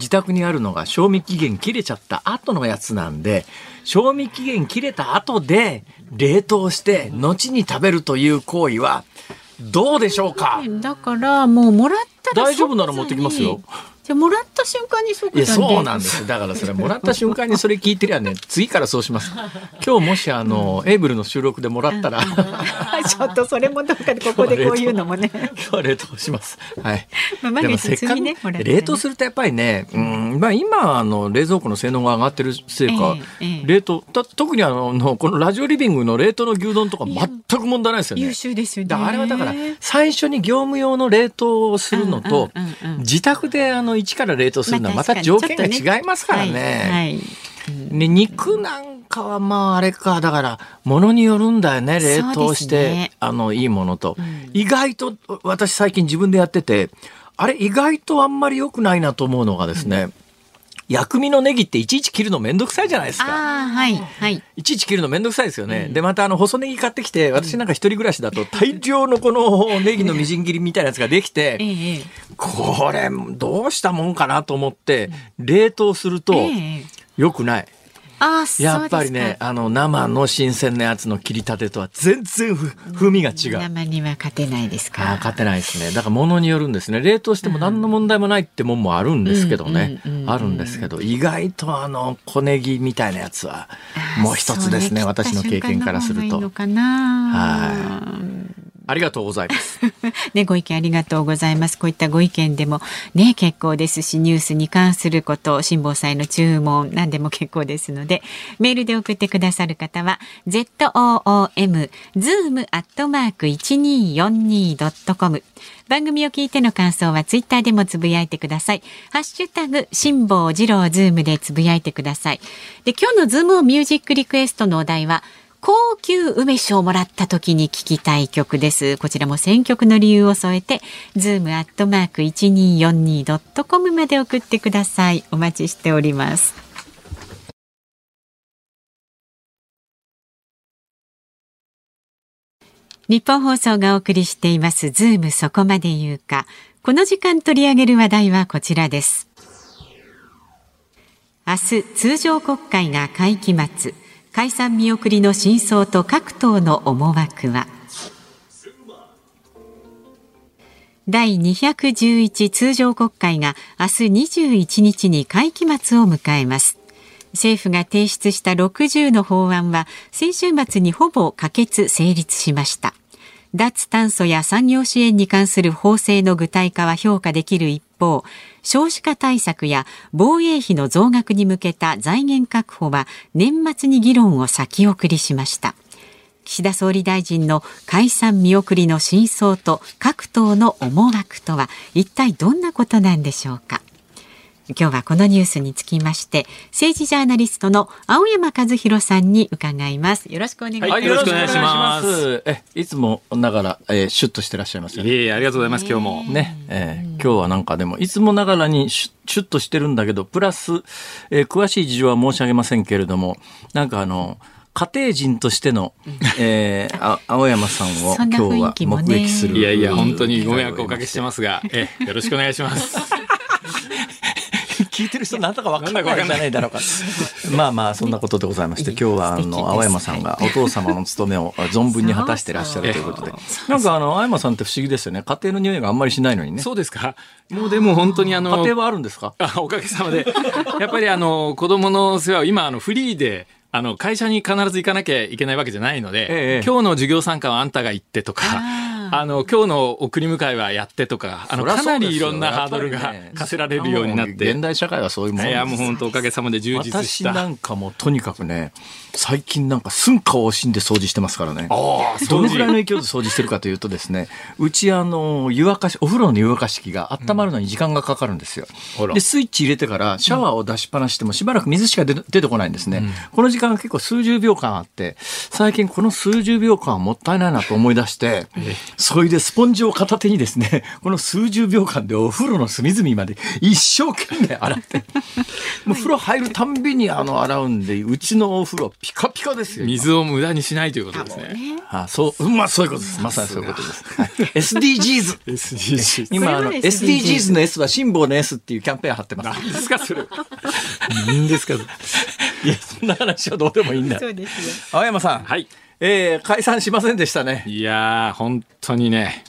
[0.00, 3.44] 自宅にあるのが賞味期限切れちゃった後のやつなんで
[3.84, 5.84] 賞味期限切れた後で
[6.16, 9.04] 冷凍して後に食べるという行為は
[9.60, 10.62] どうでしょうか？
[10.80, 13.60] だからもうもらったら大丈夫なら持ってきますよ
[14.02, 16.26] じゃあもらった瞬間に即いやそうなんです。
[16.26, 19.32] だからそれもらった瞬間にそれ聞いてりゃね次からそうします。
[19.84, 22.22] 今日もしあの、エイブルの収録でもらったら、
[23.06, 25.30] ちょっとそれもどっかで ここでこういうのもね。
[25.32, 26.58] 今日は冷凍します。
[26.82, 27.06] はい、
[27.42, 38.22] まあ、でもせっかく、ねね、冷凍するとやっぱりね、うんまあ、今あの冷蔵庫の性能が上がってるせいか、えーえー、冷凍た特にあのこのラジオリビングの冷凍の牛丼とか全く問題ないですよね。
[38.22, 38.94] 優秀ですよね。
[38.94, 42.50] あれはだから最初に業務用の冷凍をするのと、
[42.98, 47.20] 自宅であの一から冷凍するのはまた条件が違いますからね。
[47.90, 56.90] ね肉なんかはまああれかだからものによるんだよね冷凍して、ね、あのいいものと、うん、意外と私最近自分でやってて
[57.36, 60.12] あれ意外とあんまり良くないなと思うのがですね、うん
[60.90, 63.26] 薬味のネギっていちいち切るのめんどくさいじゃないですか。
[63.30, 63.94] はい。
[63.94, 64.42] はい。
[64.56, 65.84] いちいち切るのめんどくさいですよね。
[65.86, 71.60] うん、で、またあの、細ネギ買ってきて、私なんか一人暮らしだと大量のこのネギのみじん切りみたいなやつができて、
[72.36, 76.50] これ、どうしたもんかなと思って、冷凍すると、
[77.16, 77.68] よくない。
[78.20, 82.54] あやっぱりねあの生の新鮮なやつの切りたてとは全然
[82.94, 83.58] 風味が違う。
[83.58, 85.16] 生には勝てないですか。
[85.16, 85.90] 勝てないですね。
[85.90, 87.00] だからものによるんですね。
[87.00, 93.68] 冷凍しても何の問題もないってもんもあるんですけどね、あるんですけど意外とあの小ネギみたいなやつは
[94.18, 96.40] もう一つですね私の経験からすると。
[96.40, 96.50] は
[98.56, 98.59] い
[98.90, 99.80] ありがとうございます。
[100.34, 101.78] ね、ご意見ありがとうございます。
[101.78, 102.80] こういったご意見でも
[103.14, 108.22] ね、結構ですし、ニュースに関すること、辛坊さんへの注文、何でも結構ですので、
[108.58, 115.42] メールで送ってくださる方は、zoom、zoom アットマーク 1242.com。
[115.88, 118.82] 番組を聞いての感想はツイッターでもつぶやいてください。
[119.12, 122.40] ハッシュタグ、辛坊治郎ズームでつぶやいてください。
[122.84, 125.22] で、今日のズームミュージックリクエストのお題は、
[125.60, 128.96] 高級梅酒をもらった時に聞きたい曲です。
[128.96, 130.80] こちらも選曲の理由を添えて、
[131.16, 135.22] ズームアットマーク 1242.com まで送ってください。
[135.30, 136.54] お待ちしております。
[143.08, 146.46] ニッポン放送がお送りしていますズームそこまで言うか。
[146.82, 149.28] この時間取り上げる話題はこちらです。
[151.46, 153.99] 明日通常国会が会期末。
[154.32, 157.66] 解散見送りの真相と各党の思惑は？
[161.08, 166.78] 第211通常国会が明日21日に会期末を迎えます。
[167.32, 172.94] 政府が提出した60の法案は先週末にほぼ可決成立しました。
[173.52, 178.24] 脱炭素や産業支援に関する法制の具体化は評価できる一方
[178.62, 185.74] 少子化対策や防衛費の増額に向けた財源確保は年末に議論を先送りしました。
[186.44, 193.82] 岸田総理大臣の解散見送りの真相と各党の思惑とは一体どんなことなんでしょうか。
[194.78, 200.32] 今日はこのニュースにつきまして政治ジャーナリストの青山和弘さんに伺います。
[200.32, 202.42] よろしくお願いします、はい、よろしくお願いします。
[202.44, 205.10] えいつもながら、えー、シュッとしてらっしゃいますよね。
[205.10, 206.24] いえありがとうございます今日も。
[206.24, 210.82] ね、えー、今日はなんかでもいつもながらにシュシュッとしてるんだけどプラス、
[211.30, 213.36] えー、詳しい事情は申し上げませんけれども
[213.74, 214.38] なんかあの
[214.74, 215.94] 家庭人としての、
[216.38, 219.58] えー、あ青山さんを今日は目撃する。
[219.58, 222.96] いやいや、本当にご迷惑をおかけしてますが、え、よろしくお願いします。
[225.00, 226.78] 聞いてる人なんだか分かんないじゃないだろうか。
[227.56, 233.32] まあまあそんなことでございまして、今日はあの青山さんがお父様の務めを存分に果たしてらっしゃるということで、
[233.68, 235.22] なんかあの青山さんって不思議ですよね。
[235.22, 236.60] 家庭の匂いがあんまりしないのにね。
[236.60, 237.14] そうですか。
[237.50, 239.32] もうでも本当にあの家庭はあるんですか？
[239.38, 240.26] あおかげさまで。
[240.78, 243.46] やっぱりあの子供の世話を今あのフリーで。
[243.72, 248.42] あの会社に必ず行かなきゃいけないわけじゃないので、ええ、今日の授業参加はあんたが行ってとか。
[249.10, 257.30] あの今日の送り迎えはやってとかあのかなりいろんなハードルが課せられるようになって、現代社会はそういうもんいやもう本当おかげさまで充実した。
[257.30, 258.72] 私なんかもとにかくね
[259.14, 261.68] 最近なんか寸暇を惜しんで掃除してますからね。
[261.68, 268.66] どのぐらいの勢いで掃除してるかというとですねうちあの湯沸かしお風呂の湯沸かし器が温まるのに時間がかかるんですよ、
[269.00, 278.46] うん、でスイッチ入れてからシャワーを出しっぱなししてもしばらく水しか出てこないんですね、うん、この時間が結構数十秒間あって最近この数十秒間はもったいないなと思い出して
[279.00, 285.04] それでスポンジを片手にですね、 この数十秒間でお風呂の隅々まで一生懸命洗って、
[285.86, 289.86] もう風呂入るたんびにあの洗うんで、うちのお風呂ピカピカですよ。
[289.86, 291.56] 水を無駄にしないということですね。
[291.90, 293.20] あそう、まあそういうことです。
[293.22, 294.04] まさにそういうことです。
[294.16, 295.38] はい、SDGs。
[295.46, 296.28] SDGs。
[296.36, 299.60] 今あの、SDGs の S は辛抱の S っていうキャンペーン貼ってます。
[299.60, 300.24] 何ですかそれ。
[301.26, 301.78] 何ですかい
[302.68, 304.18] や、そんな話はどうでもいいんだ。
[304.18, 304.98] そうですよ。
[304.98, 305.44] 青山さん。
[305.44, 305.66] はい。
[306.00, 307.62] えー、解散しませんでしたね。
[307.66, 309.44] いやー、本当にね。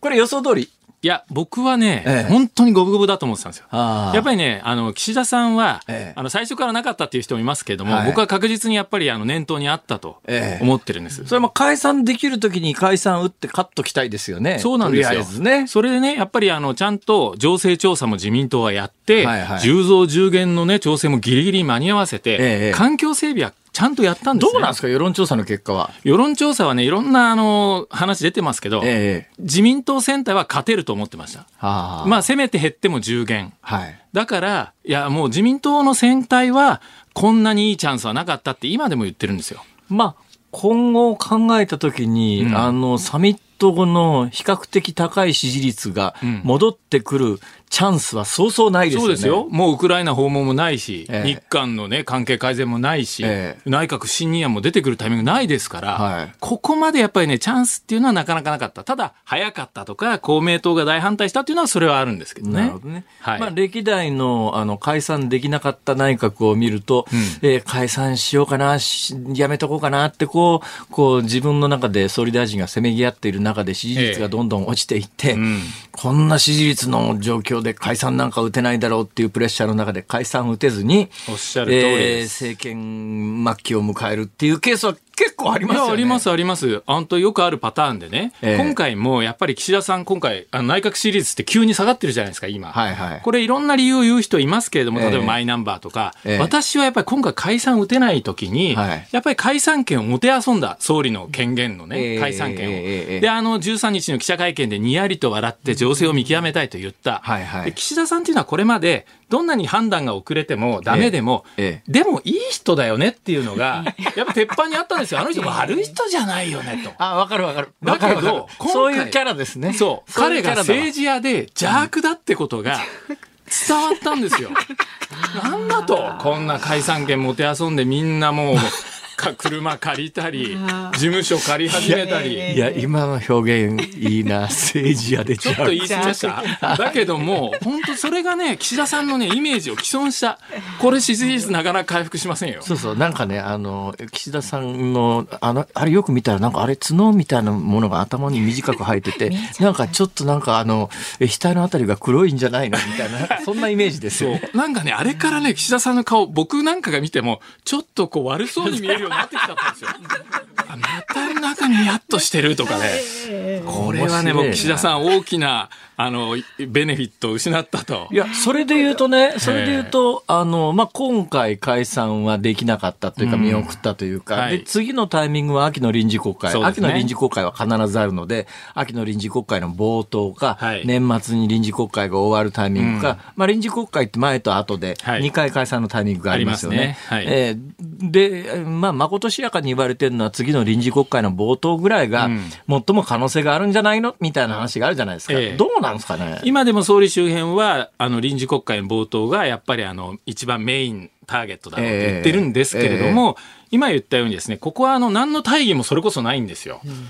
[0.00, 0.68] これ予想通り？
[1.02, 3.66] いや、僕はね、ええ、本当に五分五分だと思ってたんですよ。
[3.70, 10.22] やっぱりね、あの、岸田さんは、え、あの、最初からなかったっていう人もいますけれども、はい、僕は確実にやっぱり、あの、念頭にあったと
[10.62, 11.22] 思ってるんです。
[11.26, 14.58] それも解散できるときに解散打ってカットきたいですよね。
[14.60, 15.24] そうなんですよ。
[15.42, 15.66] ね。
[15.66, 25.90] それでね、やっぱり、あの、ちゃんと情勢調査も自民党はやって、はいはい、10増10減のね、調整もギリギリ間に合わせて、環境整備はちゃんとやったんです、ね、どうなんですか、世論調査の結果は？
[26.04, 31.44] 世論調査はね、いろんなあの話出てますけど、えー、自民党選対は勝てると思ってました。
[31.60, 33.52] まあ、せめて減っても10減。
[33.60, 36.80] はい、だから、いや、もう自民党の選対は、
[37.14, 39.64] こんなにいいチャンスはなかったって今でも言ってるんですよ。
[39.88, 47.40] まあ、今後を考えたときに、うん、あの、サミット後の比較的高い支持率が戻ってくる
[47.74, 49.04] チャンスはそうそうないですよね。
[49.06, 49.48] そうですよ。
[49.50, 58.84] もうウクライナ訪問もないし、え日韓のね、関係改善もないし、え内閣不信任案も出てくるタイミングないですから、はい、ここまでやっぱりね、チャンスっていうのはなかなかなかった。
[58.84, 62.52] ただ、早かったとか、公明党が大反対したっていうのはそれはあるんですけどね。
[62.60, 63.04] なるほどね。
[63.18, 63.40] はい。
[63.40, 68.78] まあ、歴代の、あの、解散できなかった内閣を見ると、うん、えー、解散しようかな、
[69.34, 75.60] やめとこうかなって、こう、こう、自分の中で総理大臣がせめぎ合っている中で支持率がどんどん落ちていって、えうん、
[75.90, 85.03] こんな支持率の状況で解散なんか打てないだろうっていうプレッシャーの中で解散打てずに、おっしゃる通りえー、政権末期を迎えるっていうケースは結
[85.44, 85.92] 構ありますよね。
[85.92, 86.82] ありますあります。
[86.86, 92.68] 本当よくあるパターンでね、えー、今回もやっぱり岸田さん、今回、あの内閣支持率って急に下がってるじゃないですか、今。
[92.68, 93.20] はいはい。
[93.22, 102.72] これいろんな理由を言う人いますけれども、例えばマイナンバーとか、えー、私はやっぱり今回解散打てない時に、はい、やっぱり解散権をもてあそんだ、総理の権限のね、解散権を。
[102.72, 107.20] えー、で、あの、13日の記者会見でにやりと笑って情勢を見極めたいと言った。
[107.22, 115.18] はいはい、岸田さんっていうのはこれまで、どんなに判断が遅れてもダメでも、ええ、でもいい人だよねっていうのが、やっぱ鉄板にあったんですよ。
[115.18, 116.92] あの人 悪い人じゃないよねと。
[116.98, 117.72] あ、わかるわかる。
[117.82, 119.72] だけど、そういうキャラですね。
[119.72, 120.12] そう。
[120.14, 122.78] 彼が政治家で邪悪だってことが、
[123.66, 124.50] 伝わったんですよ。
[125.42, 128.56] なんだと、こんな解散権もてあそんでみんなもう、
[129.24, 130.56] か車借りたり、
[130.94, 132.52] 事務所借り始めたり。
[132.54, 136.20] いや、今の表現いいな、政治家でちょっと言い過ぎまし
[136.60, 136.76] た。
[136.76, 140.38] だけども、本当それがね、岸田さんのね、イメージを既存した。
[140.80, 142.60] これ支持率なかなか回復しませんよ。
[142.62, 152.78] そうそう、なんかね、あの、岸田さんの、あの、あれよく見たら、なんかあれ角みたいなものが頭に短く生えてて、 なんかちょっとなんかあの、額のあたりが黒いんじゃないの？
[152.78, 159.90] みたいな、 そんなイメージですよ、なんかね、あれからね、岸田さんの顔、僕なんかが見ても、ちょっとこう悪そうに見えるようになってきちゃったんですよ。
[160.68, 160.76] ま
[161.14, 163.62] た中にやっとしてるとかね。
[163.66, 168.08] これはね、もう岸田さん大きなあの、ベネフィットを失ったと。
[168.10, 186.76] いや、それで言うとね、それで言うと、あの、まあ、今回解散はできなかったというか、見送ったというか、うんはい、で、次のタイミングは秋の臨時国会、ね、秋の臨時国会は必ずあるので、秋の臨時国会の冒頭か、はい、年末に臨時国会が終わるタイミングか、うん、まあ、臨時国会って前と後で、2回解散のタイミングがありますよね。
[186.76, 186.98] ね。
[187.06, 192.28] はい、えー、で、まあ、まことしやかに言われてるのは、次の臨時国会の冒頭ぐらいが、
[192.68, 194.16] 最も可能性があるんじゃないの？
[194.20, 195.34] みたいな話があるじゃないですか。
[195.34, 196.40] えー、どうなんですかね。
[196.44, 203.36] 今でも総理周辺は、あの臨時国会の冒頭がやっぱりあの一番メインターゲットだろうと言ってるんですけれども、えーえー、
[203.70, 206.80] 今言ったようにですね、ここはあの何の大義もそれこそないんですよ。
[206.84, 207.06] うん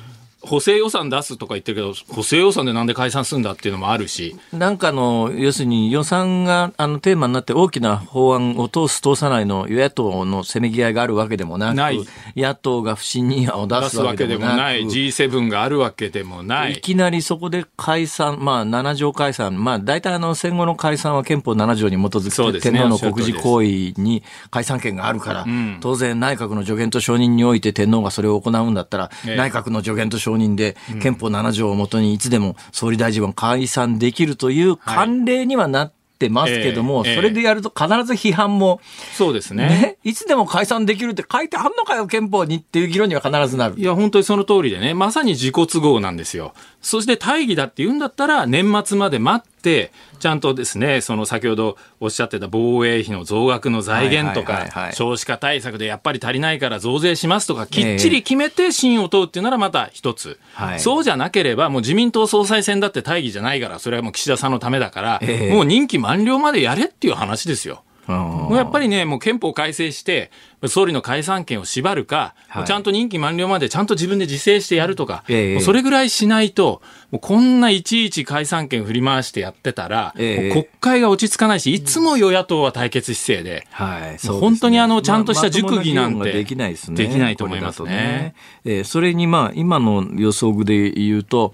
[0.46, 4.36] 補正予算出すとか言ってるけど、補正予算でなんで解散するんだっていうのもあるし。
[4.52, 12.00] なんかの、要するに予算があのテーマになって大きな法案を通す、通さないの与野党のせめぎ合いがあるわけでもなく、ない。
[12.36, 16.74] 野党が不信任案を出すわけでもない、G7 があるわけでもない。
[16.74, 23.66] いきなりそこで解散、まあ7条解散、まあ大体あの戦後の解散は憲法7条に基づく天皇の国事行為
[24.00, 38.80] に解散権があるから、うん、当然内閣の助言と承認において天皇がそれを行うんだったら、ええ、内閣の助言と承認で憲法7条をもとにいつでも総理大臣は解散できるという慣例にはなってますけども、えー、それでやると必ず批判も、
[39.16, 43.74] そうですね、ね、いつでも解散できるって書いてあんのかよ、憲法にっていう議論には必ずなる。
[43.76, 46.54] いや、本当にその通りでね、まさに自己都合なんですよ。
[46.80, 49.53] そして大義だって言うんだったら、年末まで待って、
[50.18, 67.82] ちゃんとですね、その先ほどおっしゃってた防衛費の増額の財源とか、少子化対策でやっぱり足りないから増税しますとか、きっちり決めて信を問うっていうならまた一つ、えー、そうじゃなければ、もう自民党総裁選だって大義じゃないから、それはもう岸田さんのためだから、もう任期満了までやれっていう話ですよ。
[68.06, 70.30] もうやっぱりね、もう憲法改正して、
[70.68, 86.96] 総理の解散権を縛るか、はい、ちゃんと任期満了までちゃんと自分で自制してやるとか、えー、それぐらいしないと、もうこんないちいち解散権振り回してやってたら、えー、国会が落ち着かないし、いつも与野党は対決姿勢で、はい、本当にあの、ちゃんとした熟議なんて、できないですね。
[86.96, 87.90] できないと思いますね。
[87.90, 88.34] ね
[88.64, 88.80] え。
[88.80, 91.52] ー、それにまあ、今の予想で言うと、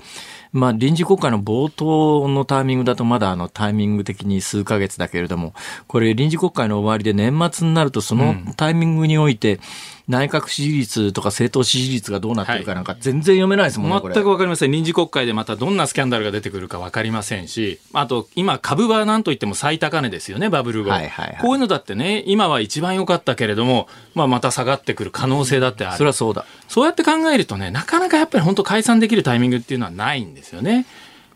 [0.53, 5.55] まあ、臨時国会の冒頭のタイミングだとまだあのタイミング的に数ヶ月だけれども、
[5.87, 9.61] これ臨時国会の終わりで年末になるとそのタイミングにおいて、
[10.09, 14.71] 内閣支持率とか政党支持率がどうなってるかなんか全然読めないですもんね、全く分かりません。
[14.71, 20.91] 臨時国会でまたどんなスキャンダルが出てくるか分かりませんし、あと今株は何といっても最高値ですよね、バブル後。
[20.91, 25.97] はいはいはい、こういうのだってね、今は一番良かったけれども、まあまた下がってくる可能性だってある。
[25.97, 26.45] それはそうだ。
[26.69, 30.87] そうやって考えるとね、なかなかやっぱり本当解散できるタイミングっていうのはないんですよね。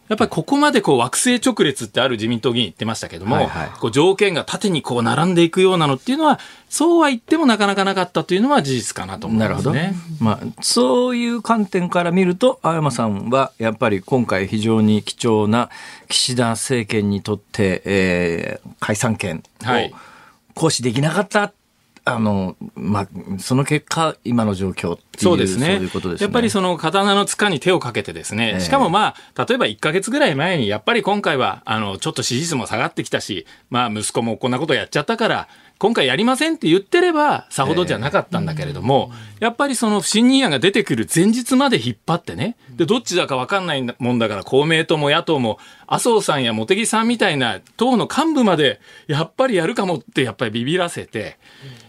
[0.08, 6.38] やっぱりここまでこう惑星直列ってある自民党議員言ってましたけども、はいはい、こう条件が縦にこう並んでいくようなのっていうのは、
[6.68, 9.94] そうは言ってもなかなかなかったというのは事実かなと思いますね。
[10.20, 15.70] まあ、そういう観点から見ると、青山さんはやっぱり今回非常に貴重な
[16.08, 19.90] 岸田政権にとって、えー、解散権を
[20.54, 21.52] 行使できなかった
[22.06, 25.78] あの、まあ、その結果、今の状況そうですね。
[25.80, 25.88] うう
[26.18, 26.24] すね。
[26.24, 35.48] やっぱりその刀の塚に手をかけてですね、しかもまあ、例えば1か月ぐらい前に、やっぱり今回は、あの、ちょっと支持率も下がってきたし、まあ、息子もこんなことやっちゃったから、
[35.78, 51.38] 今回やりませんって言ってれば、さほどじゃなかったんだけれども、やっぱりその不信任案が出てくる前日まで引っ張ってね、で、どっちだか分かんないもんだから、公明党も野党も、麻生さんや茂木さんみたいな党の幹部まで、やっぱりやるかもって、やっぱりビビらせて、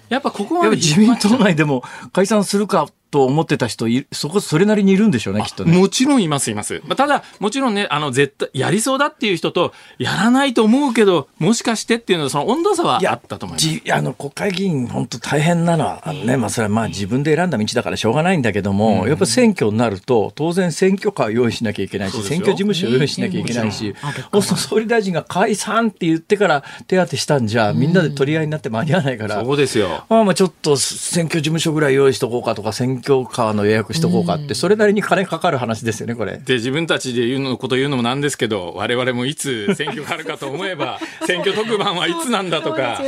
[0.09, 1.83] やっぱここまで自民党内でも
[2.13, 5.77] 解散するかと思ってた人い、そこ、それなりにいるんでしょうね、きっとね。
[5.77, 6.81] もちろんいます、います。
[6.85, 13.69] まあ、ただ、もちろんね、あの、絶対、やりそうだっていう人と、やらないと思うけど、もしかしてっていうのは、その温度差はあったと思います。
[13.69, 23.95] いや、あの、国会議員、本当大変なのは、あのね、まあ、それはまあ、自分で選んだ道だからしょうがないんだけども、うん、やっぱ選挙になると、当然選挙カー用意しなきゃいけないし、選挙事務所用意しなきゃいけないし、
[24.33, 30.03] そう総理大臣が解散って言ってから手当てしたんじゃ、みんなで取り合いになって間に合わないから、そうですよ。
[30.09, 36.37] まあ、まあ、ちょっと選挙事務所ぐらい用意しとこうかとか、選挙カーの予約しとこうかって、それなりに金かかる話ですよね、これ。
[36.37, 43.01] で、自分たちで言うのこと言うのもなんですけど、我々もいつ選挙があるかと思えば、 選挙特番はいつなんだとか、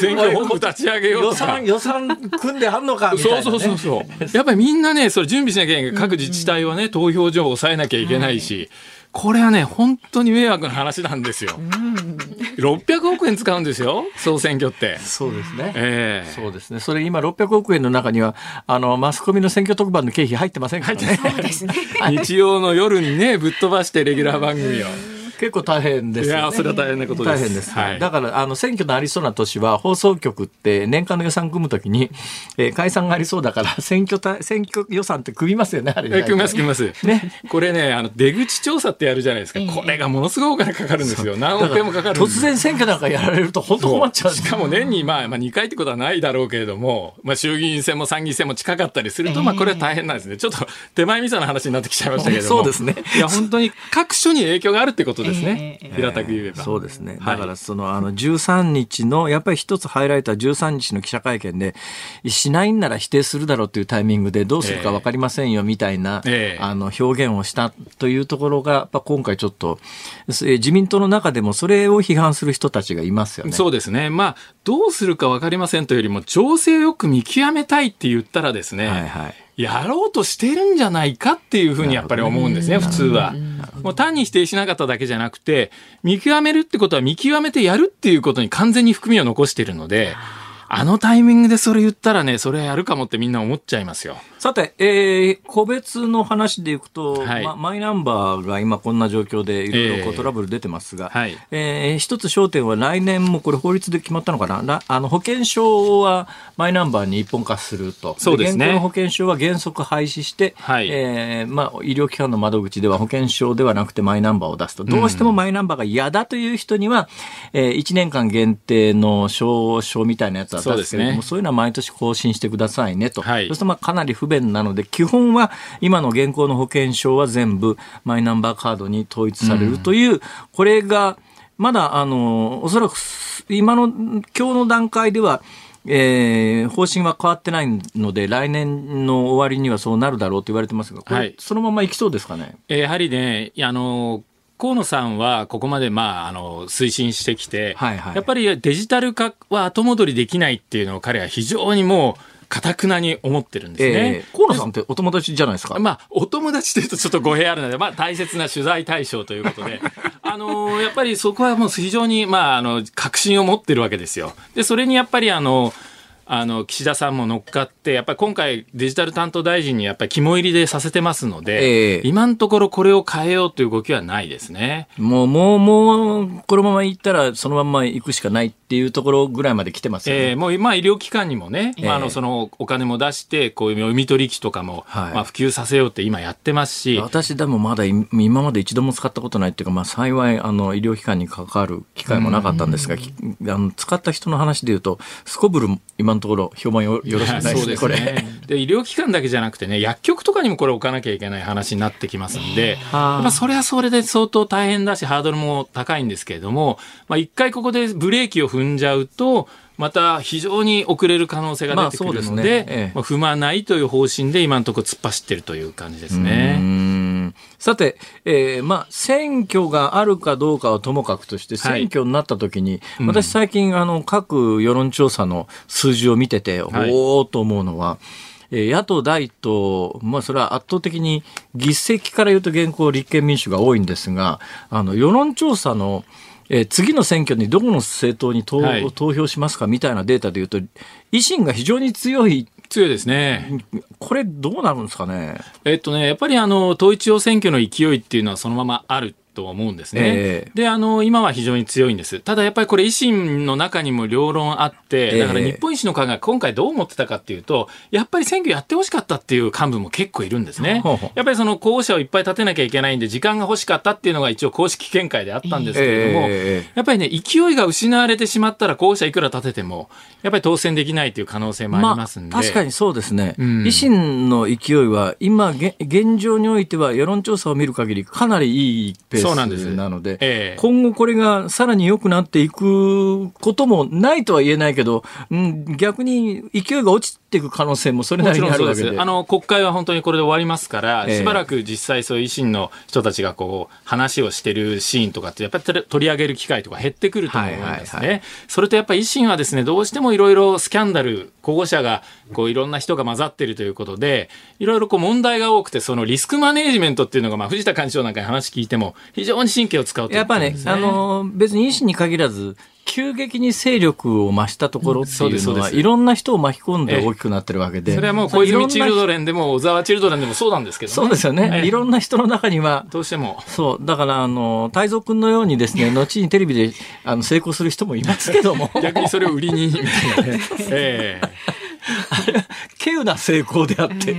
[0.00, 1.44] 選挙本部立ち上げようとか。
[1.44, 4.36] 予算、予算組んではんのかみたいな、ね、そうそうそうそう。
[4.36, 6.00] やっぱりみんなね、それ準備しなきゃいけない。
[6.00, 8.68] 各自治体はね、投票所を抑えなきゃいけないし、
[9.12, 11.56] これはね、本当に迷惑な話なんですよ。
[11.58, 12.16] うん、
[12.56, 14.98] 600億円使うんですよ、総選挙って。
[14.98, 15.72] そうですね。
[15.74, 16.80] ええー、そうですね。
[16.80, 18.34] それ今600億円の中には、
[18.66, 21.18] あの、マスコミの選挙特番の経費入ってませんからね。
[21.20, 21.74] そうですね。
[22.10, 25.17] 日曜の夜にね、ぶっ飛ばしてレギュラー番組を。
[25.38, 27.36] 結構大変です、ね、いや、それは大変なことです。
[27.36, 27.70] 大変です。
[27.70, 32.10] はい、だから、あの、選挙のありそうな年は、放送局って年間の予算組むときに、
[32.56, 36.92] えー、解散がありそうだから、 選挙た、選挙予算って組みますよね、あれ、組みます、組みます。
[37.04, 37.32] ね。
[37.48, 39.60] これね、あの、出口調査ってやるじゃないですか。
[39.60, 41.36] これがものすごいお金かかるんですよ。
[41.36, 44.34] 何億円もかかる突然選挙なんかやられると、本当困っちゃう。
[44.34, 50.36] しかも年に、まあ、まあ、2回ってことはないだろうけれども、まあ、衆議院選も参議院選も近かったりすると、まあ、これは大変なんですね。
[50.36, 52.48] ちょっと、手前味噌の話になってきちゃいましたけども。
[52.48, 52.94] そうですね。
[53.16, 55.78] いや、本当に各所に影響があるってことですね。
[55.94, 56.62] 平たく言えば。
[56.62, 57.18] そうですね。
[57.24, 61.74] だからその、あの、13日の、やっぱり一つハイライトは13日の記者会見で、
[62.26, 69.78] しないんなら否定するだろうというタイミングでどうするか分かりませんよみたいな、えー、あの、表現をしたというところが、やっぱ今回ちょっと、
[70.28, 73.52] 自民党の中でもそれを批判する人たちがいますよね。
[73.52, 74.10] そうですね。
[74.10, 83.34] まあ、どうするか分かりませんというよりも、情勢をよく見極めたいって言ったらですね、はいはいやろうとしてるんじゃないかっていうふうにやっぱり思うんですね、普通は。
[83.82, 85.72] もう単に否定しなかっただけじゃなくて、
[86.04, 90.14] 見極めるってことは見極めてやるっていうことに完全に含みを残してるので、
[90.68, 94.18] あのタイミングでそれ言ったらね、それやるかもってみんな思っちゃいますよ。
[94.38, 104.80] さて、えー、個別の話でいくと、はいま、マイナンバーが今こんな状況でいろいろトラブル出てますが、えー、はい、えー、一つ焦点は来年もこれ法律で決まったのかな？
[104.86, 108.14] あの保険証はマイナンバーに一本化すると。
[108.18, 108.66] そうですね。
[108.66, 114.84] 現行の保険証は原則廃止して、はい、えー、まあ、医療機関の窓口では保険証ではなくてマイナンバーを出すと。
[114.84, 117.08] どうしてもマイナンバーが嫌だという人には、
[117.52, 123.22] うん、えー、1年間限定の証書みたいなやつは出すけれども、そう、ね,、いうのは毎年更新してくださいねと。
[123.22, 125.50] はい、そうするとまあかなり不便なので、基本は
[125.80, 130.20] 今の現行の保険証は全部マイナンバーカードに統一されるという、うん、
[130.52, 131.18] これが
[131.56, 132.94] まだあのおそらく
[133.48, 135.42] 今の今日の段階では
[135.90, 142.56] えー、方針は変わってないので、来年の終わりにはそうなるだろうと言われてますが、これ、はい、そのままいきそうですかね？
[142.68, 144.22] やはりね、あの
[144.58, 154.16] 河野さんはここまでまああの推進してきて、はいはい、やっぱりデジタル化は後戻りできないっていうのを彼は非常にもうかたくなに思ってるんですね。
[154.16, 155.78] えー、河野さんってお友達じゃないですか？
[155.78, 159.80] まあ、お友達というとちょっと語弊あるので、まあ、大切な取材対象ということで、
[160.22, 164.32] あのー、やっぱりそこはもう非常に、まあ、あの、確信を持ってるわけですよ。
[164.54, 165.72] で、それにやっぱりあの、
[166.30, 174.88] あの岸田さんも乗っかって、やっぱり今回、デジタル担当大臣にやっぱり肝入りでさせてますので、えー、今のところこれを変えようという動きはないですね。
[174.98, 180.30] もう、もう、もう、このままいったら、そのまま行くしかないっていうところぐらいまで来てますよね。
[180.30, 186.98] えー、もう、まあ、医療機関にもね、まあ、あの、その、お金も出して、こういう読み取り機とかも、はい、まあ、普及させようって今やってますし。
[186.98, 192.96] 私でもまだ今まで一度も使ったことないっていうか、まあ、幸い、あの、医療機関に関わる機会もなかったんですが、
[193.54, 198.24] あの使った人の話で言うと、すこぶる今のところ評判よよろしくない ですね、これ。
[198.46, 209.48] で、医療機関だけじゃなくてね、薬局とかにもこれ置かなきゃいけない話になってきますんで、まあ、それはそれで相当大変だし、ハードルも高いんですけれども、まあ、一回ここでブレーキを踏んじゃうと、
[209.78, 217.32] また非常に遅れる可能性が出てくるので、まあねええ、まあ、踏まないという方針で今のところ突っ走ってるという感じですね。
[217.58, 227.98] さて、えー、まあ、選挙があるかどうかはともかくとして、選挙になった時に、はい、私最近、あの、各世論調査の数字を見てて、はい、おおと思うのは、
[228.50, 231.22] 野党第党、まあ、それは圧倒的に
[231.54, 236.04] 議席から言うと現行立憲民主が多いんですが、あの、世論調査の、
[236.48, 240.58] えー、次の選挙にどこの政党に投はい、投票しますかみたいなデータでいうと、
[241.12, 242.46] 維新が非常に強い。
[242.68, 243.64] 強いですね。
[243.98, 245.38] これどうなるんですかね？
[245.64, 250.02] えっとね、やっぱりあの、統一地方選挙の勢いっていうのはそのままあると思うんですね。
[250.04, 252.18] えー、で、あの、今は非常に強いんです。
[252.18, 260.82] ただやっぱりこれ維新の中にも両論あって、だから日本維新の会が今回どう思ってたかっていうと、やっぱり選挙やってほしかったっていう幹部も結構いるんですね。
[261.14, 269.88] やっぱりその候補者をいっぱい立てなきゃいけないんで、時間が欲しかったっていうのが一応公式見解であったんですけれども、えー、やっぱりね、勢いが失われてしまったら候補者いくら立てても、
[270.22, 272.32] やっぱり当選できないという可能性もありますんで。
[272.32, 273.36] まあ、確かにそうですね。
[273.38, 288.98] うん、維新の勢いは、今、現状においては世論調査を見る限りかなりいいペースなので、で、えー、今後これがさらに良くなっていくこともないとは言えないけど、うん、逆に勢いが落ちていく可能性もそれなりにあるわけで。
[288.98, 297.66] あの、国会は本当にこれで終わりますから、えー、しばらく実際そういう維新の人たちがこう、話をしてるシーンとかって、やっぱり取り上げる機会とか減ってくると思うんですね。
[297.66, 302.02] はいはいはい、それとやっぱり維新はですね、どうしてもいろいろスキャンダル、候補者が、
[302.32, 312.56] こういろんな人が混ざってるということで、いろいろこう問題が多くて、そのリスクマネージメントっていうのが、まあ藤田幹事長なんかに話聞いても、非常に神経を使うと、ね、やっぱね、あの、別に維新に限らず、
[312.88, 317.94] 急激に勢力を増したところっていうのは、いろんな人を巻き込んで大きくなってるわけで。
[317.94, 320.94] それはもう小泉チルドレンでも小沢チルドレンでもそうなんですけどね。
[320.94, 321.66] そうですよね。
[321.66, 322.86] いろんな人の中には。
[322.90, 323.42] どうしても。
[323.46, 323.84] そう。
[323.84, 326.72] だから、あの、太蔵君のようにですね、 後にテレビで
[327.04, 328.70] あの成功する人もいますけども。
[328.82, 329.82] 逆にそれを売りに、みたい
[330.16, 330.40] なね。
[330.70, 331.28] ええ
[332.10, 332.44] あれは、
[332.78, 334.14] 稀有な成功であって。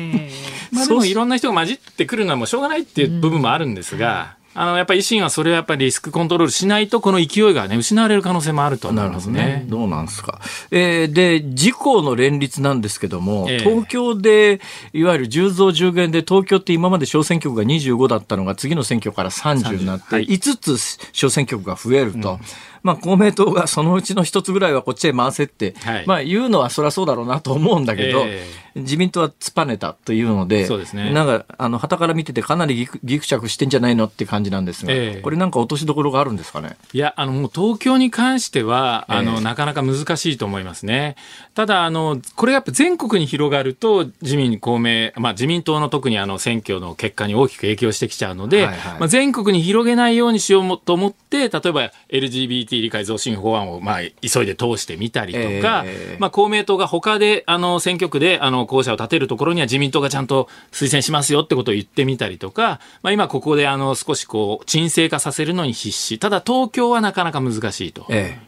[0.71, 9.41] まあでもいろんな人が混じってくるのはもうしょうがないっていう部分もあるんですが、あのやっぱり維新はそれをやっぱりリスクコントロールしないと、この勢いがね、失われる可能性もあると思いますね。
[9.41, 10.41] ねどうなんですか。
[10.69, 14.59] えー、で、自公の連立なんですけども、えー、東京で、
[14.91, 22.33] いわゆる10増10減で、東京って今まで小選挙区が25だったのが、次の選挙から30になって、5つ小選挙区が増えると。
[22.33, 22.39] うん
[22.83, 36.77] まあ、公明党がそのうちの一つぐらいはこっちへ回せって、はい、まあ、言うのはそりゃそうだろうなと思うんだけど、えー、自民党は突っぱねたというので、そうですね、なんか、あの、旗から見ててかなりぎくしゃくしてんじゃないのって感じなんですが、えー、これなんか落としどころがあるんですかね？
[36.93, 41.15] いや、あの、もう東京に関しては、あの、えー、なかなか難しいと思いますね。
[41.55, 66.19] ただ、あの、これやっぱ全国に広がると、自民、公明、まあ、自民党の特にあの、選挙の結果に大きく影響してきちゃうので、はいはい、まあ、全国に広げないようにしようと思って、例えば LGBT 理解増進法法案をまあ急いで通してみたりとか、えー、まあ、公明党が他であの選挙区であの候補者を立てるところには自民党がちゃんと推薦しますよってことを言ってみたりとか、まあ、今ここであの少しこう沈静化させるのに必死。
[66.19, 68.05] ただ東京はなかなか難しいと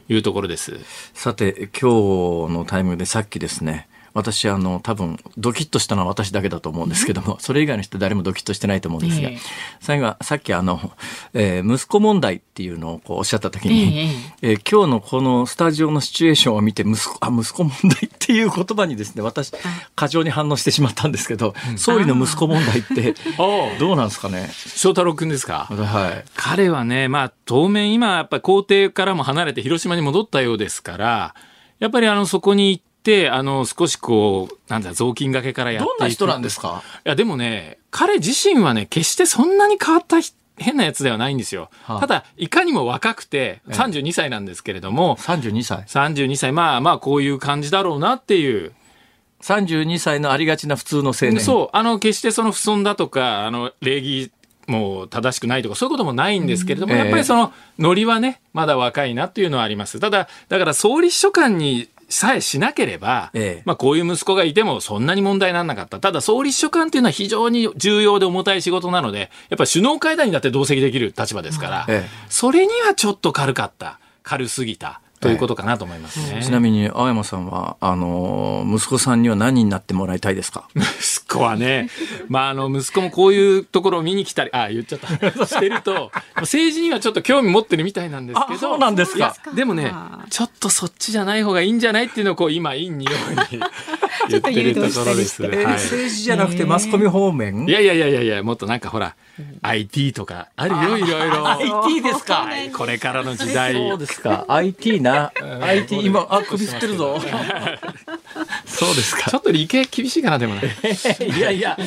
[0.07, 0.81] いうところです、えー、
[1.13, 9.29] さて今日のタイムでさっきですね私あの多分ドキッとしたのは私だけだと思うんですけども、それ以外の人誰もドキッとしてないと思うんですが、
[9.79, 10.91] 最後はさっきあの、
[11.33, 19.51] えー、息子問題っていうのをこうおっしゃった時に、えー、今日のこのスタジオのシチュエーションを見て息子あ息子問題っていう言葉にですね私
[19.95, 23.15] 過剰に反応してしまったんですけど、総理の息子問題って
[23.79, 24.49] どうなんですかね？
[24.53, 31.35] 翔太郎君ですか、はい、彼はねまあ当面今やっぱり皇帝からも離れて広島に戻ったようですから
[31.79, 32.90] やっぱりあのそこに行って、
[33.29, 36.83] あの、少しこう、なんだ、雑巾がけからやってどんな人なんですか？
[37.05, 41.69] いや、でもね、彼自身はね、決してそんなに変わった人変なやつではないんですよ。
[41.83, 45.17] はあ、ただ、いかにも若くて、32歳なんですけれども。
[45.19, 46.51] ええ、32歳 ?32 歳。
[46.51, 48.73] まあまあ、こういう感じだろうなっていう。
[49.41, 51.39] 32歳のありがちな普通の青年。
[51.39, 51.69] そう。
[51.75, 54.31] あの、決してその不損だとか、あの、礼儀
[54.67, 65.99] もう正しくないとかそういうこともないんですけれども、うん、やっぱりそのノリはねまだ若いなっていうのはありますただだから総理秘書官にさえしなければ、ええ、まあこういう息子がいてもそんなに問題にならなかった。
[65.99, 73.99] ただ総理秘書官っていうのは非常に重要で重たい仕事なので、やっぱり首脳会談にだって同席できる立場ですから、え、それにはちょっと軽かった。
[74.23, 75.01] 軽すぎた。
[75.21, 76.41] ということかなと思いますね。
[76.43, 80.67] ちなみに青山さんはあの息子さんには何になってもらいたいですか？
[80.75, 81.89] 息子はね、
[82.27, 85.07] まああの息子もこういうところを見に来たり、あ言っちゃった
[85.45, 89.35] してると政治にはちょっと興味持ってるみたいなんですけど、そうなんですか。
[89.53, 89.93] でもね、
[90.29, 93.61] ちょっとそっちじゃない方がいいんじゃないっていうのをこう今陰にように
[94.29, 95.43] 言ってるところです。
[95.43, 97.67] はい、政治じゃなくてマスコミ方面？
[97.67, 99.15] いやいやいやいやいやもっとなんかほら。
[99.61, 101.47] IT とかあるよいろいろ。
[101.47, 102.47] IT ですか。
[102.75, 103.73] これからの時代。
[103.73, 104.45] そうですか。
[104.47, 105.31] IT な。
[105.61, 107.19] IT 今あ首振ってるぞ。
[108.65, 109.29] そうですか。
[109.29, 110.75] ちょっと理系厳しいかなでもね。
[111.37, 111.77] いやいや。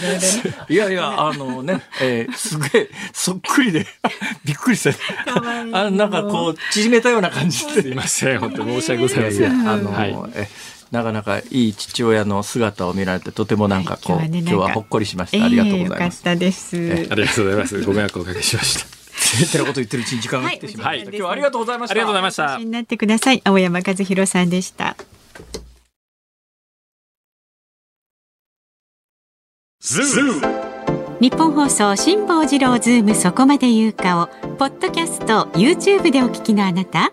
[0.69, 3.87] いやいやあのね、えー、すげえそっくりで
[4.45, 5.41] びっくりした。
[5.73, 8.39] あなんかこう縮めたような感じすいません。
[8.39, 9.69] 本当申し訳ございません。
[9.69, 10.49] あの、はい、え
[10.95, 16.77] なかなかいい父親の姿を見られてとてもなんかこう、はい、今日はほっこりしました、ありがとうございます、えー、です。
[17.11, 17.83] ありがとうございます。
[17.83, 18.87] ご迷惑をおかけしました。
[19.51, 23.43] てなこと言ってるうちに時間が来てしまいました、はい、今日はありがとうございましたありがとうございましたになってください。
[23.45, 24.97] 青山和弘さんでした。
[31.21, 34.27] 日本放送辛坊治郎ズームそこまで言うかを
[34.57, 37.13] ポッドキャスト YouTube でお聞きのあなた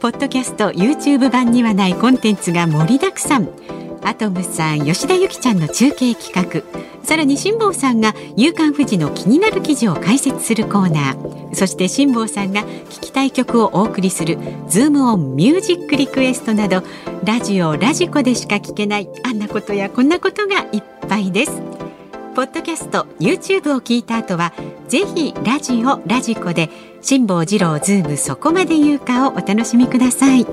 [0.00, 3.50] ポッドキャスト YouTube 版にはないコンテンツが盛りだくさん。
[4.02, 6.62] アトムさん吉田由紀ちゃんの中継企画。
[7.04, 11.54] さらに辛坊さんが「夕刊フジ」の気になる記事を解説するコーナー。
[11.54, 14.38] そして辛坊さんが聞きたい曲をお送りする
[14.68, 16.82] 「ズームオンミュージックリクエスト」など
[17.24, 21.69] ラジオラジコでしか聞けないあんなことやこんなことがいっぱいです。
[22.34, 24.52] ポッドキャスト YouTube を聞いた後は
[24.86, 26.70] ぜひラジオラジコで
[27.02, 30.46] 辛坊治郎ズームそこまで言うかをお楽しみください。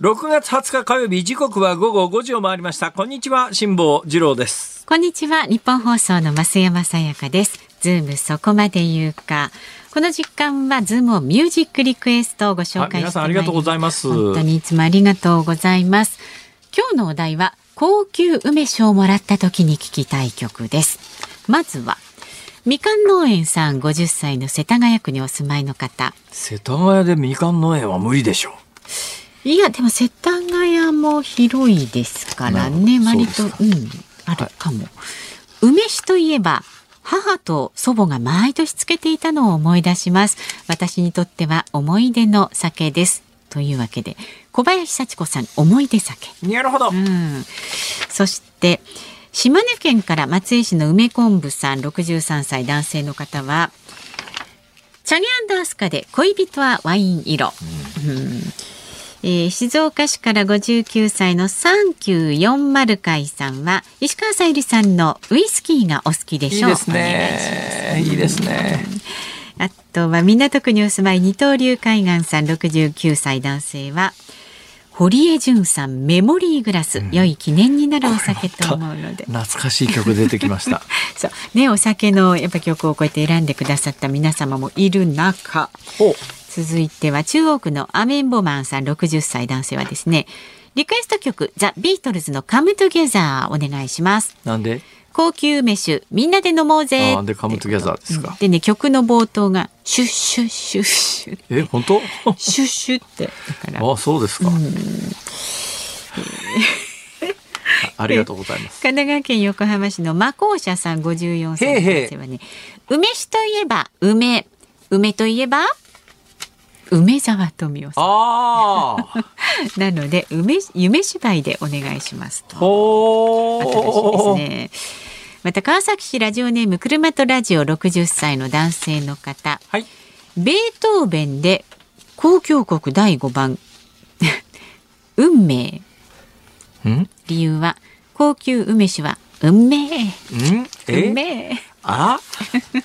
[0.00, 2.90] 6月20日火曜日時刻は午後5時を回りました。
[2.90, 4.84] こんにちは辛坊治郎です。
[4.84, 7.60] こんにちはニッポン放送の増山さやかです。
[7.80, 9.52] ズームそこまで言うか
[9.92, 14.08] この時間はズームをミュージックリクエストをご紹介皆さんありがとうございます。
[14.08, 16.18] 本当にいつもありがとうございます。
[16.74, 20.98] 今日のお題は高級梅酒をもらった時に聞きたい曲です。
[21.46, 21.98] まずは
[22.64, 26.14] みかん農園さん50歳の世田谷区にお住まいの方。
[26.30, 28.54] 世田谷でみかん農園は無理でしょ
[29.44, 29.48] う。
[29.48, 32.98] いやでも世田谷も広いですからね。
[33.04, 33.50] 割とうん
[34.24, 34.88] あるかも、はい、
[35.60, 36.62] 梅酒といえば
[37.02, 40.36] 母と祖母が毎年つけていたのを思い出します。
[40.68, 43.22] 私にとっては思い出の酒です。
[43.50, 44.16] というわけで
[44.52, 46.28] 小林幸子さん思い出酒。
[46.42, 47.44] なるほど、うん、
[48.08, 48.80] そして
[49.32, 53.70] 島根県から松江市の梅昆布さん63歳男性の方は
[55.04, 57.52] チャゲアンダースカで恋人はワイン色、
[58.06, 58.40] うん、
[59.24, 66.70] えー、静岡市から59歳の3940回さんは石川さゆりさんのウイスキーがお好きでしょう。
[66.70, 68.02] いいですね。
[68.04, 68.84] いいですね、
[69.58, 74.12] あとは港区にお住まい二刀流海岸さん69歳男性は
[74.90, 79.24] 堀江淳さんメモリーグラス、うん、良い記念になるお酒と思うので。
[79.24, 80.82] 懐かしい曲出てきました。
[81.16, 81.30] そう。
[81.54, 85.70] ねお酒のやっぱ曲をこうやって選んでくださった皆様もいる中
[86.54, 90.26] 続いては中央区のアメンボマンさん60歳男性はですね
[90.74, 94.36] リクエスト曲ザ・ビートルズのカムトゥゲザーお願いします。
[94.44, 94.82] なんで？
[95.14, 97.14] 高級梅酒みんなで飲もうぜ。
[97.24, 102.00] でカムトゥゲザーですか、でね曲の冒頭がシュッシュッシュッシュえ本当？
[102.38, 103.32] シュッシュってだ
[103.70, 103.92] から。
[103.92, 104.50] あそうですか、
[107.98, 108.80] ありがとうございます。
[108.82, 111.82] 神奈川県横浜市の魔校舎さん54歳
[112.16, 112.40] のはね、
[112.88, 114.46] 梅酒といえば梅、
[114.90, 115.66] 梅といえば？
[116.92, 118.04] 梅沢富美男さん。
[119.80, 124.34] なので、梅、夢芝居でお願いしますと。
[124.36, 124.70] ね。
[125.42, 129.60] また川崎市ラジオネーム車とラジオ60歳の男性の方。
[129.68, 129.86] はい。
[130.36, 131.64] ベートーベンで
[132.16, 133.58] 交響曲第5番
[135.16, 135.82] 運命
[136.86, 137.08] ん？
[137.26, 137.76] 理由は
[138.14, 140.12] 高級梅酒は運命ん？
[140.30, 142.20] 運え命あ？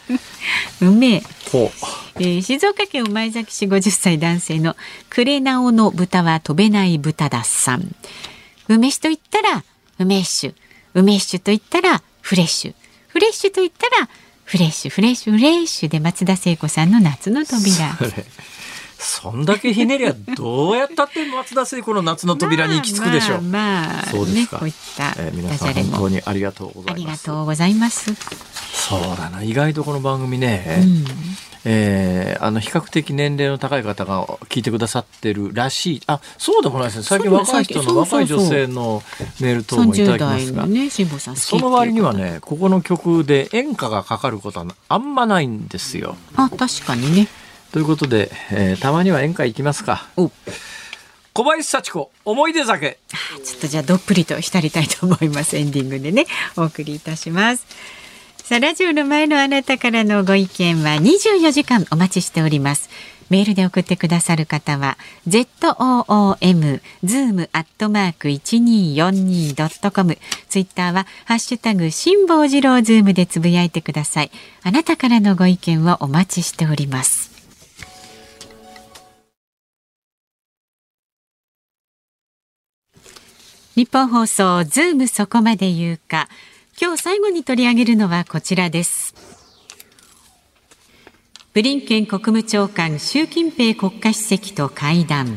[0.82, 1.22] 運命、
[1.52, 1.72] ほ
[2.16, 4.76] えー静岡県御前崎市50歳男性の
[5.10, 7.96] クレナオの豚は飛べない豚ださん。
[8.68, 9.64] 梅酒と言ったら
[10.00, 10.54] 梅酒。
[10.94, 12.74] 梅酒と言ったらフレッシュ。
[13.08, 14.10] フレッシュと言ったら
[14.44, 14.92] フレッシュ。
[14.92, 17.92] フレッシュフレッシュで松田聖子さんの夏の扉。
[18.02, 18.14] う。
[19.00, 23.42] そんだけひねりゃどうやったって松田聖子の夏の扉に行き着くでしょう。
[23.42, 27.28] まあ、まあ、ね、そうですかこういったえー皆さん本当にありがとうござありいます。
[27.28, 28.14] がとうございます。
[28.74, 31.06] そうだな意外とこの番組ね、うん
[31.66, 39.02] えーあの比較的年齢の高い方が聞いてくださってるらしいあそうでもないですね最近若い人の若い女性の
[39.42, 40.90] メール等もいただ30きますがね、
[41.36, 46.16] その割にはねここの曲で演歌がかかることはあんまないんですよ。
[46.36, 47.28] あ、確かにね。
[47.72, 50.08] ということで、えーたまには演歌行きますか。
[50.18, 50.32] お、
[51.34, 52.98] 小林幸子思い出酒
[53.46, 55.56] ちょっとじゃあどっぷりと浸りたいと思います。
[55.58, 57.66] エンディングでね、お送りいたします。
[58.44, 62.90] さあ、ラジオの前のあなたからのご意見は24時間お待ちしております。
[63.30, 64.98] メールで送ってくださる方は
[65.28, 74.32] zoom zoom アットマーク一二四二ドットコムツイッターはハッシュタグ辛坊治郎ズームでつぶやいてください。
[74.64, 77.37] あなたからのご意見をお待ちしております。
[83.78, 86.30] 日本放送ズームそこまで言うか。
[86.82, 89.14] 今日最後に取り上げるのはこちらです。
[91.54, 95.28] ブリンケン国務長官習近平国家主席と会談。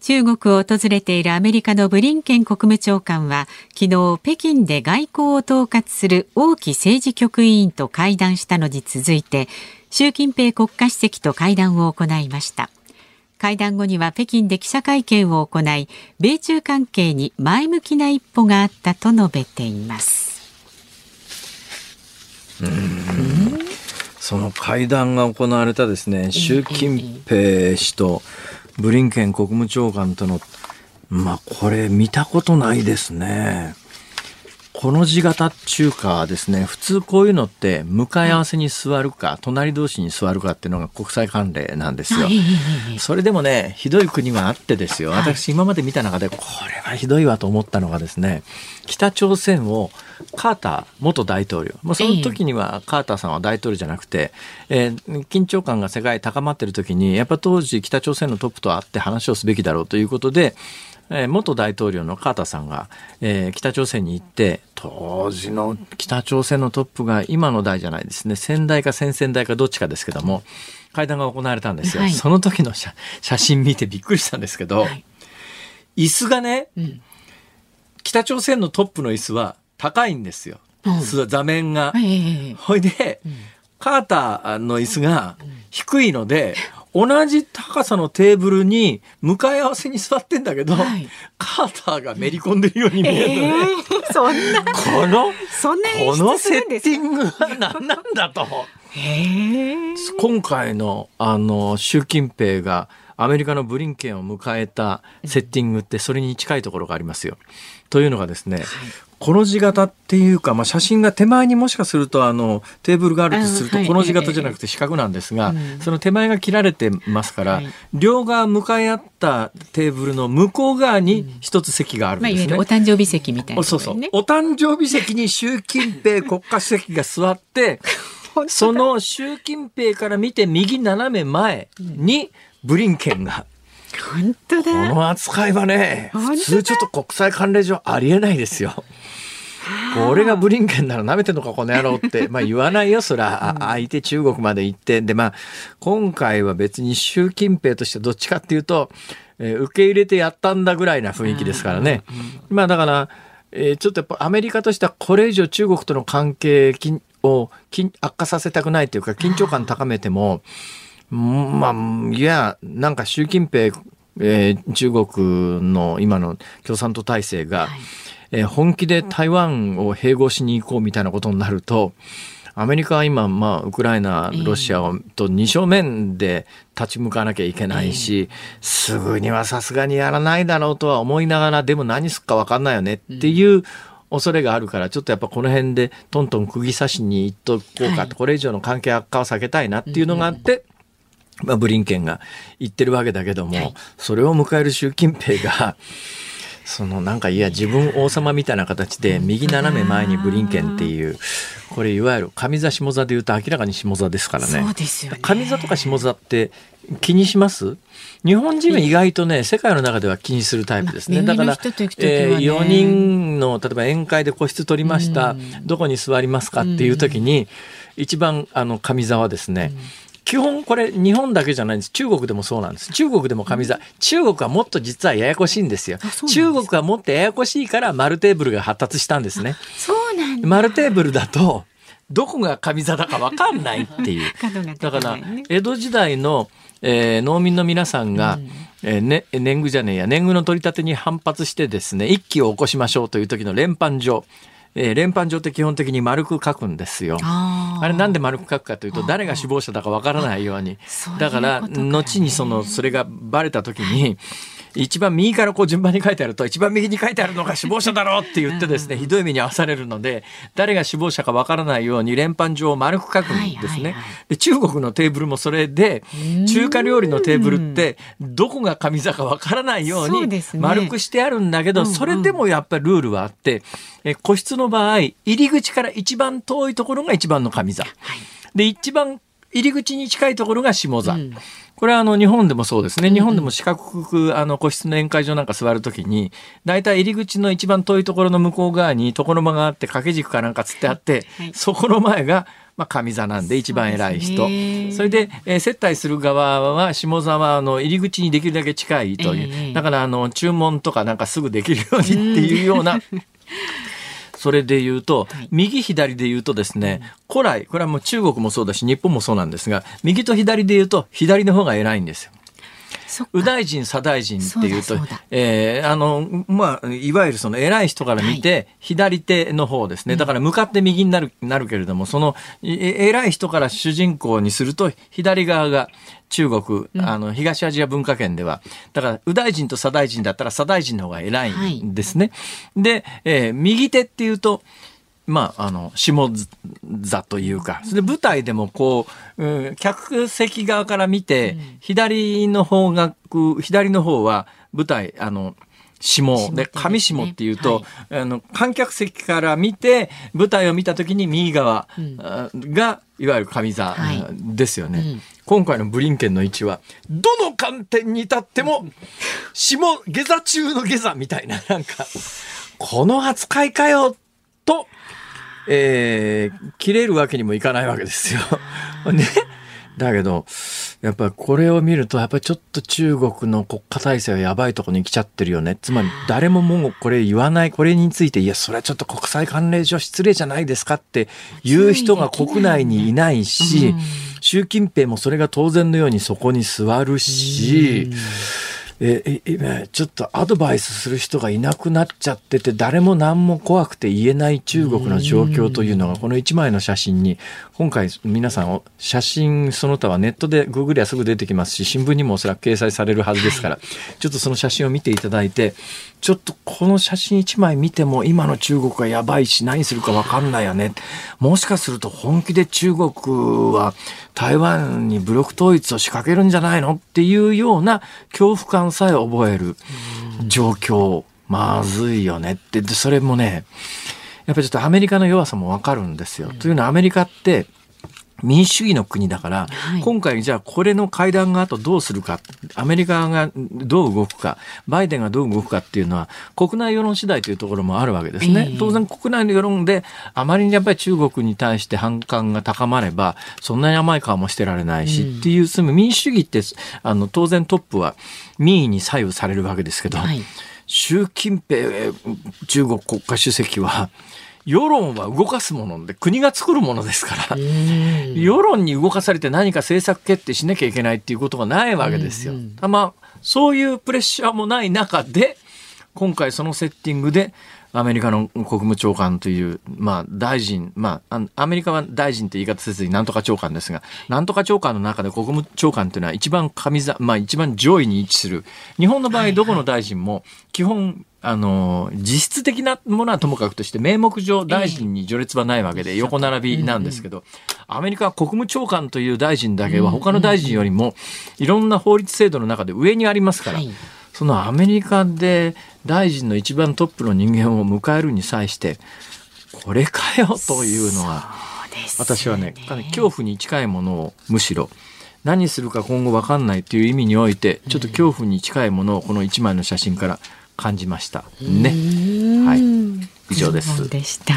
[0.00, 9.46] 中国を訪れているアメリカのブリンケン国務長官は昨日北京で外交を統括する王毅政治局委員と会談したのに続いて
[9.90, 12.70] 習近平国家主席と会談を行いました。
[13.40, 15.88] 会談後には北京で記者会見を行い
[16.20, 20.30] 米中関係に前向きな一歩があったと述べています。
[24.20, 28.20] その会談が行われたですね習近平氏と
[28.78, 30.38] ブリンケン国務長官との
[31.08, 33.74] まあこれ見たことないですね。
[34.80, 42.28] この字型中華ですね普通こういうのって向かい合わせに座るか、隣同士に座るかっていうのが国際慣例なんですよ。
[42.98, 45.10] それでもねひどい国はあってですよ。
[45.10, 48.42] 私今まで見た中でこれはひどいわと思ったのがですね
[48.86, 49.90] 北朝鮮を
[50.34, 54.32] カーター元大統領もうその時にはカーターさんは大統領じゃなくて、
[54.70, 60.54] えー緊張感が世界高まってる時にやっぱ当時北朝鮮のトップと会って話をすべきだろうということで
[61.10, 62.88] えー元大統領のカーターさんが、
[63.20, 68.36] えー北朝鮮に行って当時の北朝鮮のトップが今の代じゃないですね。
[68.36, 70.42] 先代か先々代かどっちかですけども
[70.92, 72.12] 会談が行われたんですよ、はい。
[72.12, 75.04] その時の写写真見てびっくりしたんですけど、はい。
[75.96, 77.00] 椅子がねうん。
[78.02, 81.00] 北朝鮮のトップの椅子は高いんですよ、うん。
[81.02, 81.92] 座座面が。
[81.96, 82.54] ええ。
[82.54, 83.20] ほいで、
[83.78, 85.36] カーターの椅子が
[85.70, 86.54] 低いので、
[86.94, 93.66] 同じ高さのテーブルに向かい合わせに座ってんだけど、はいカーターがめり込んでるように見えるのね。
[94.12, 98.46] そんなこの、そんな演このセッティングは何なんだと。
[100.18, 107.36] 今回の、あの、習近平がアメリカのブリンケンを迎えたセッティングってそれに近いところがありますよ。
[107.88, 108.64] というのがですね、
[109.20, 122.56] この字型っていうか、まあ、写真が手前にもしかするとあのテーブルがあるとするとあはいこの字型じゃなくて四角なんですが、うんその手前が切られてますから、はい両側向かい合ったテーブルの向こう側に一つ席があるんまあ、いですね。
[122.56, 123.96] わゆるお誕生日席みたいな、おそうそう。
[124.12, 127.80] お誕生日席に習近平国家主席が座って、
[128.48, 132.30] その習近平から見て右斜め前に
[132.64, 133.44] ブリンケンが。
[134.12, 134.88] 本当こだ。
[134.88, 138.84] の扱いはね、普通ちょっと国際慣例上ありえないですよ。
[140.08, 145.00] 俺がブリンケンなら舐めてんのかこの野郎って、 まあ言わないよ、そら、あ相手中国まで行って。
[145.00, 145.34] で、まあ、
[145.78, 148.90] 今回は別に習近平としてどっちかっていうと、
[149.38, 152.02] えー受け入れてやったんだぐらいな雰囲気ですからね。
[152.50, 153.08] まあだから、
[153.52, 160.42] えーちょっとやっぱアメリカとしてはこれ以上中国との関係緊を緊悪化させたくないというか緊張感高めても、
[161.10, 161.58] うん。
[161.60, 163.74] まあ、いや、なんか習近平、
[164.20, 167.68] えー中国の今の共産党体制が、
[168.32, 171.92] えー本気で台湾を併合しに行こうみたいなことになると、
[172.54, 176.46] アメリカは今、まあ、ウクライナ、ロシアと二正面で
[176.78, 178.28] 立ち向かなきゃいけないし、
[178.60, 183.62] すぐにはさすがにやらないだろうとは思いながら、でも何すっか分かんないよねっていう
[184.10, 190.64] 恐れがあるから、ちょっとやっぱこの辺でトントン釘刺しにいっとこうかと、これ以上の関係悪化を避けたいなっていうのがあって、
[191.44, 192.20] まあ、ブリンケンが
[192.58, 195.76] 言ってるわけだけども、それを迎える習近平が、
[196.70, 201.18] そのなんかいや自分王様みたいな形で右斜め前にブリンケンっていう
[201.70, 204.62] これいわゆる上座下座でいうと明らかに下座ですからね。
[204.62, 205.18] そうですよね。
[205.20, 206.52] 上座とか下座って
[207.00, 207.76] 気にします？
[208.24, 211.22] 日本人は意外とね、世界の中では気にするタイプですね。
[211.22, 217.48] だから、えー、4人の、例えば宴会で個室取りました、どこに座りますかっていう時に、
[217.96, 219.72] 一番、あの、上座はですね、
[220.24, 221.90] 基本これ日本だけじゃないんです。
[221.90, 222.92] 中国でもそうなんです。
[222.92, 223.78] 中国でも上座。
[223.98, 225.98] 中国はもっと実はややこしいんですよ。
[226.28, 229.56] 中国はもっとややこしいから丸テーブルが発達したんですね。
[229.76, 231.64] そうなん丸テーブルだと、
[232.10, 234.32] どこが上座だか分かんないっていう。
[234.78, 235.18] だから、
[235.48, 236.48] 江戸時代の、
[236.82, 238.50] えー、農民の皆さんが、うん
[238.82, 244.24] えーね、年貢じゃねえや年貢の取り立てに反発してですね一揆を起こしましょうという時の連判状
[244.74, 247.18] えー、連判状って基本的に丸く書くんですよ。
[247.22, 250.78] あれなんで丸く書くかというと誰が死亡者だかわからないように。
[251.18, 254.16] だから後にそのそれがバレた時に
[254.74, 263.94] 一番右からこう順番に書いてあると、一番右に書いてあるのが死亡者だろうって言ってですね、ひどい目に遭わされるので、誰が死亡者かわからないように連判状を丸く書くんですね。
[264.28, 266.04] で中国のテーブルもそれで、
[266.48, 273.62] 中華料理のテーブルって、どこが上座かわからないように丸くしてあるんだけど、それでもやっぱりルールはあって、
[274.04, 277.84] え個室の場合、入り口から一番遠いところが一番の上座。
[278.54, 279.20] で、一番
[279.52, 281.14] 入り口に近いところが下座。
[281.14, 281.36] うん。
[281.76, 283.10] これはあの日本でもそうですね。
[283.10, 286.30] 日本でも四角くあの個室の宴会場なんか座るときに、
[286.64, 292.46] 大体入り口の一番遠いところの向こう側に床の間があって掛け軸かなんかつってあって、はい、そこの前が
[292.76, 294.36] まあ、上座なんで一番偉い人。
[294.92, 302.98] それで、えー、接待する側は下座はの入り口にできるだけ近いという、だからあの注文とかなんかすぐできるようにっていうような
[304.40, 312.32] それで言うと、はい、右左で言うとですね、古来、これはもう中国もそうだし、日本もそうなんですが、右と左で言うと、左の方が偉いんですよ。
[313.34, 314.96] 右大臣左大臣っていうと
[315.30, 320.16] えー、あのまあいわゆるその偉い人から見て、左手の方ですね。
[320.16, 325.90] だから向かって右になるなるけれどもその偉い人から主人公にすると左側が
[326.30, 328.62] 中国、あの東アジア文化圏では。
[328.94, 332.30] だから右大臣と左大臣だったら左大臣の方が偉いんですね。
[332.74, 334.62] はい、で、えー、右手っていうと
[335.30, 336.28] まあ、あの、下
[337.00, 339.06] 座というか、それで舞台でもこ
[339.36, 345.54] う、うん、客席側から見て、左の方角、左の方は舞台、あの、
[346.00, 351.88] 下で上下っていうと、はい、あの観客席から見て舞台を見た時に右側
[352.54, 353.96] が、いわゆる上座
[354.32, 358.86] ですよね、はいうん、今回のブリンケンの位置はどの観点に立っても
[359.52, 362.06] 下下座中の下座みたいななんか
[362.78, 364.16] この扱いかよ
[364.64, 364.86] と
[365.68, 368.40] えー、切れるわけにもいかないわけですよ。
[369.12, 369.24] ね。
[370.04, 370.46] だけど、
[371.02, 375.78] やっぱりこれを見ると、やっぱりちょっと中国の国家体制はやばいとこに来ちゃってるよね。
[375.80, 381.28] つまり誰ももうこれ言わない、これについて、いや、それはちょっと国際関連上失礼じゃないですかって
[381.62, 383.94] 言う人が国内にいないし、
[384.40, 388.10] 習近平もそれが当然のようにそこに座るし、
[389.02, 397.38] え今ちょっとアドバイスする人がいなくなっちゃってて誰も何も怖くて言えない中国の状況というのがこの1枚の写真に
[397.74, 403.78] 今回皆さん写真その他はネットでグーグルやすぐ出てきますし新聞にもおそらく掲載されるはずですから、
[404.18, 405.72] ちょっとその写真を見ていただいて
[406.20, 410.92] ちょっとこの写真1枚見ても今の中国がやばいし何するか分かんないよね。
[411.38, 413.12] もしかすると本気で中国
[413.72, 413.94] は
[414.40, 419.76] 台湾に武力統一を仕掛けるんじゃないのっていうような恐怖感さえ覚える。
[420.46, 423.66] 状況、まずいよねって、それもね、
[424.46, 426.52] やっぱりちょっとアメリカの弱さもわかるんですよ。
[426.58, 427.66] というのはアメリカって、
[428.42, 432.40] 民主主義の国だから、はい、今回じゃあこれの会談があとどうするか、
[432.74, 438.68] アメリカがどう動くか、バイデンがどう動くかっていうのは国内世論次第というところもあるわけですね。
[438.70, 446.60] えー、当然国内の世論であまりにやっぱり中国に対して反感が高まれば、そんなに甘い顔もしてられないし、うん、っていう、その民主主義って、
[447.02, 448.14] あの、当然トップは
[448.58, 450.42] 民意に左右されるわけですけど、はい、
[450.86, 452.12] 習近平
[452.66, 454.10] 中国国家主席は、
[454.66, 457.56] 世論は動かすもので国が作るものですから
[458.34, 462.54] 世論に動かされて何か政策決定しなきゃいけないっていうことがないわけですよ。
[462.82, 465.56] まあそういうプレッシャーもない中で
[466.14, 467.54] 今回そのセッティングで
[467.92, 478.64] アメリカの国務長官という、まあ、大臣、まあ、アメリカは大臣って言い方せずになんとか長官ですが、なんとか長官の中で国務長官というのは一番上座、まあ、一番上位に位置する。
[478.96, 487.44] 日本の場合、どこの大臣も基本、あの、実質的なものはともかくとして、名目上大臣に序列はないわけで、横並びなんですけど、
[487.86, 491.14] アメリカは国務長官という大臣だけは他の大臣よりも、
[491.58, 493.80] いろんな法律制度の中で上にありますから、
[494.32, 495.74] そのアメリカで
[496.06, 498.98] 大臣の一番トップの人間を迎えるに際して
[499.72, 501.52] これかよというのは
[502.18, 502.74] 私はね
[503.08, 504.88] 恐怖に近いものをむしろ
[505.44, 510.38] 何するか今後分かんないという意味においてちょっと恐怖に近いものをこの1枚の写真から
[510.80, 511.90] 感じましたね。
[512.66, 512.80] はい、
[513.50, 514.08] 以上です。
[514.08, 514.54] でした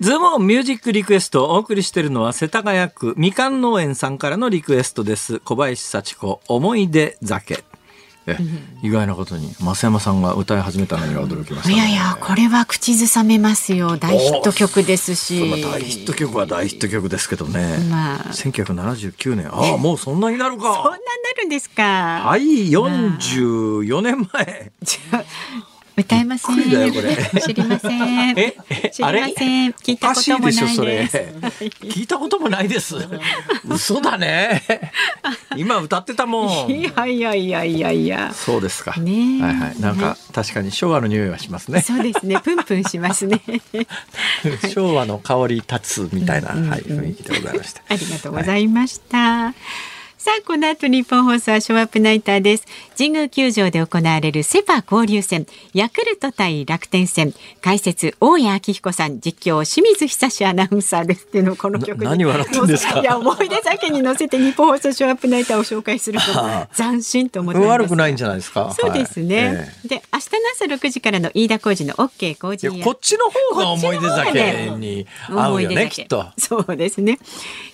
[0.00, 5.40] ズームオンミュージックリクエストをお送りしているのは世田谷区みかん農園さんからのリクエストです。
[5.40, 7.67] 小林幸子、思い出酒。
[8.82, 13.96] 意外なことに増山さんが歌い始めたのに驚きました、ね、いやいやこれは口ずさめますよ。
[13.96, 15.62] 大ヒット曲ですし。
[15.62, 19.48] 大ヒット曲は大ヒット曲ですけどね、まあ、1979年。
[19.48, 20.74] ああもうそんなになるか。
[20.74, 21.82] そんなになるんですか。
[22.24, 24.72] はい44年前
[25.98, 26.56] 歌えません。
[27.40, 28.38] 知りません。
[28.38, 28.54] え、
[28.92, 29.72] 知りません。
[29.72, 30.78] 聞いたこともない
[31.08, 31.24] です。
[31.82, 32.94] 聞いたこともないです。
[33.68, 34.62] 嘘だね。
[35.56, 36.70] 今歌ってたもん。
[36.70, 38.32] いやいやいやいやいや。
[38.32, 38.94] そうですか。
[39.00, 39.42] ね。
[39.42, 39.80] はいはい。
[39.80, 41.82] なんか、確かに昭和の匂いはしますね。
[41.82, 42.40] そうですね。
[42.40, 43.42] プンプンしますね。
[44.72, 47.82] 昭和の香り立つみたいな、はい、雰囲気でございました。
[47.88, 49.52] ありがとうございました。
[50.18, 52.64] さあ、この後日本放送はショーアップナイターです。
[52.96, 62.98] 神宮球場で行われるセパ交流戦、ヤクルト対楽天戦、解説、大谷明彦さん、実況、清水久志アナウンサーですっていうのこの曲何笑ってんですか？
[63.00, 66.26] いや、思い出酒に乗せて日本放送ショーアップナイターを紹介すると、
[66.76, 68.74] 斬新と思って悪くないんじゃないですか？
[68.76, 69.36] そうですね。
[69.46, 69.54] はい。
[69.54, 70.24] えー、で、明日
[70.66, 76.26] の朝6時からの飯田浩二の OK 工事こっちの方が思い出酒に合うよね、きっと。
[76.36, 77.20] そうですね。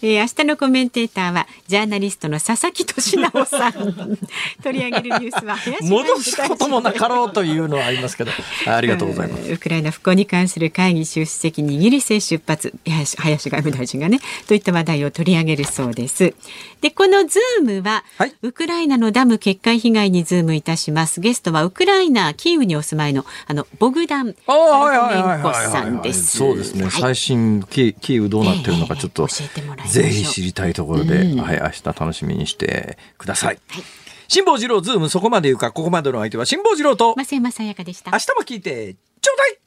[0.03, 4.18] えー、明日のコメンテーターは、ジャーナリストの佐々木俊直さん。
[4.62, 8.30] 取り上げるニュースは戻すこともなかろうというのはありますけど、
[8.66, 9.53] ありがとうございます。
[9.53, 16.35] ウクライナ復興に関する会議出席にイギリスへ出発、林林外務大臣がね、といった話題を取り上げるそうです。
[16.80, 21.20] で、このズームは、はい、ウクライナのダム決壊被害にズームいたします。
[21.20, 26.37] ゲストはウクライナキーウにお住まいのあのボグダンさんです。
[26.37, 26.85] そうですね。
[26.85, 33.59] はい、最新キキーウどうなってるのかちょっと、えー、ぜひ知りたいところで、うん、はい明日楽しみにしてください。
[33.68, 33.85] はい。
[34.29, 38.11] 辛坊治郎ズームそこまで言うかここまでの相手は辛坊治郎と増山さやかでした。
[38.11, 39.59] 明日も聞いてちょうだい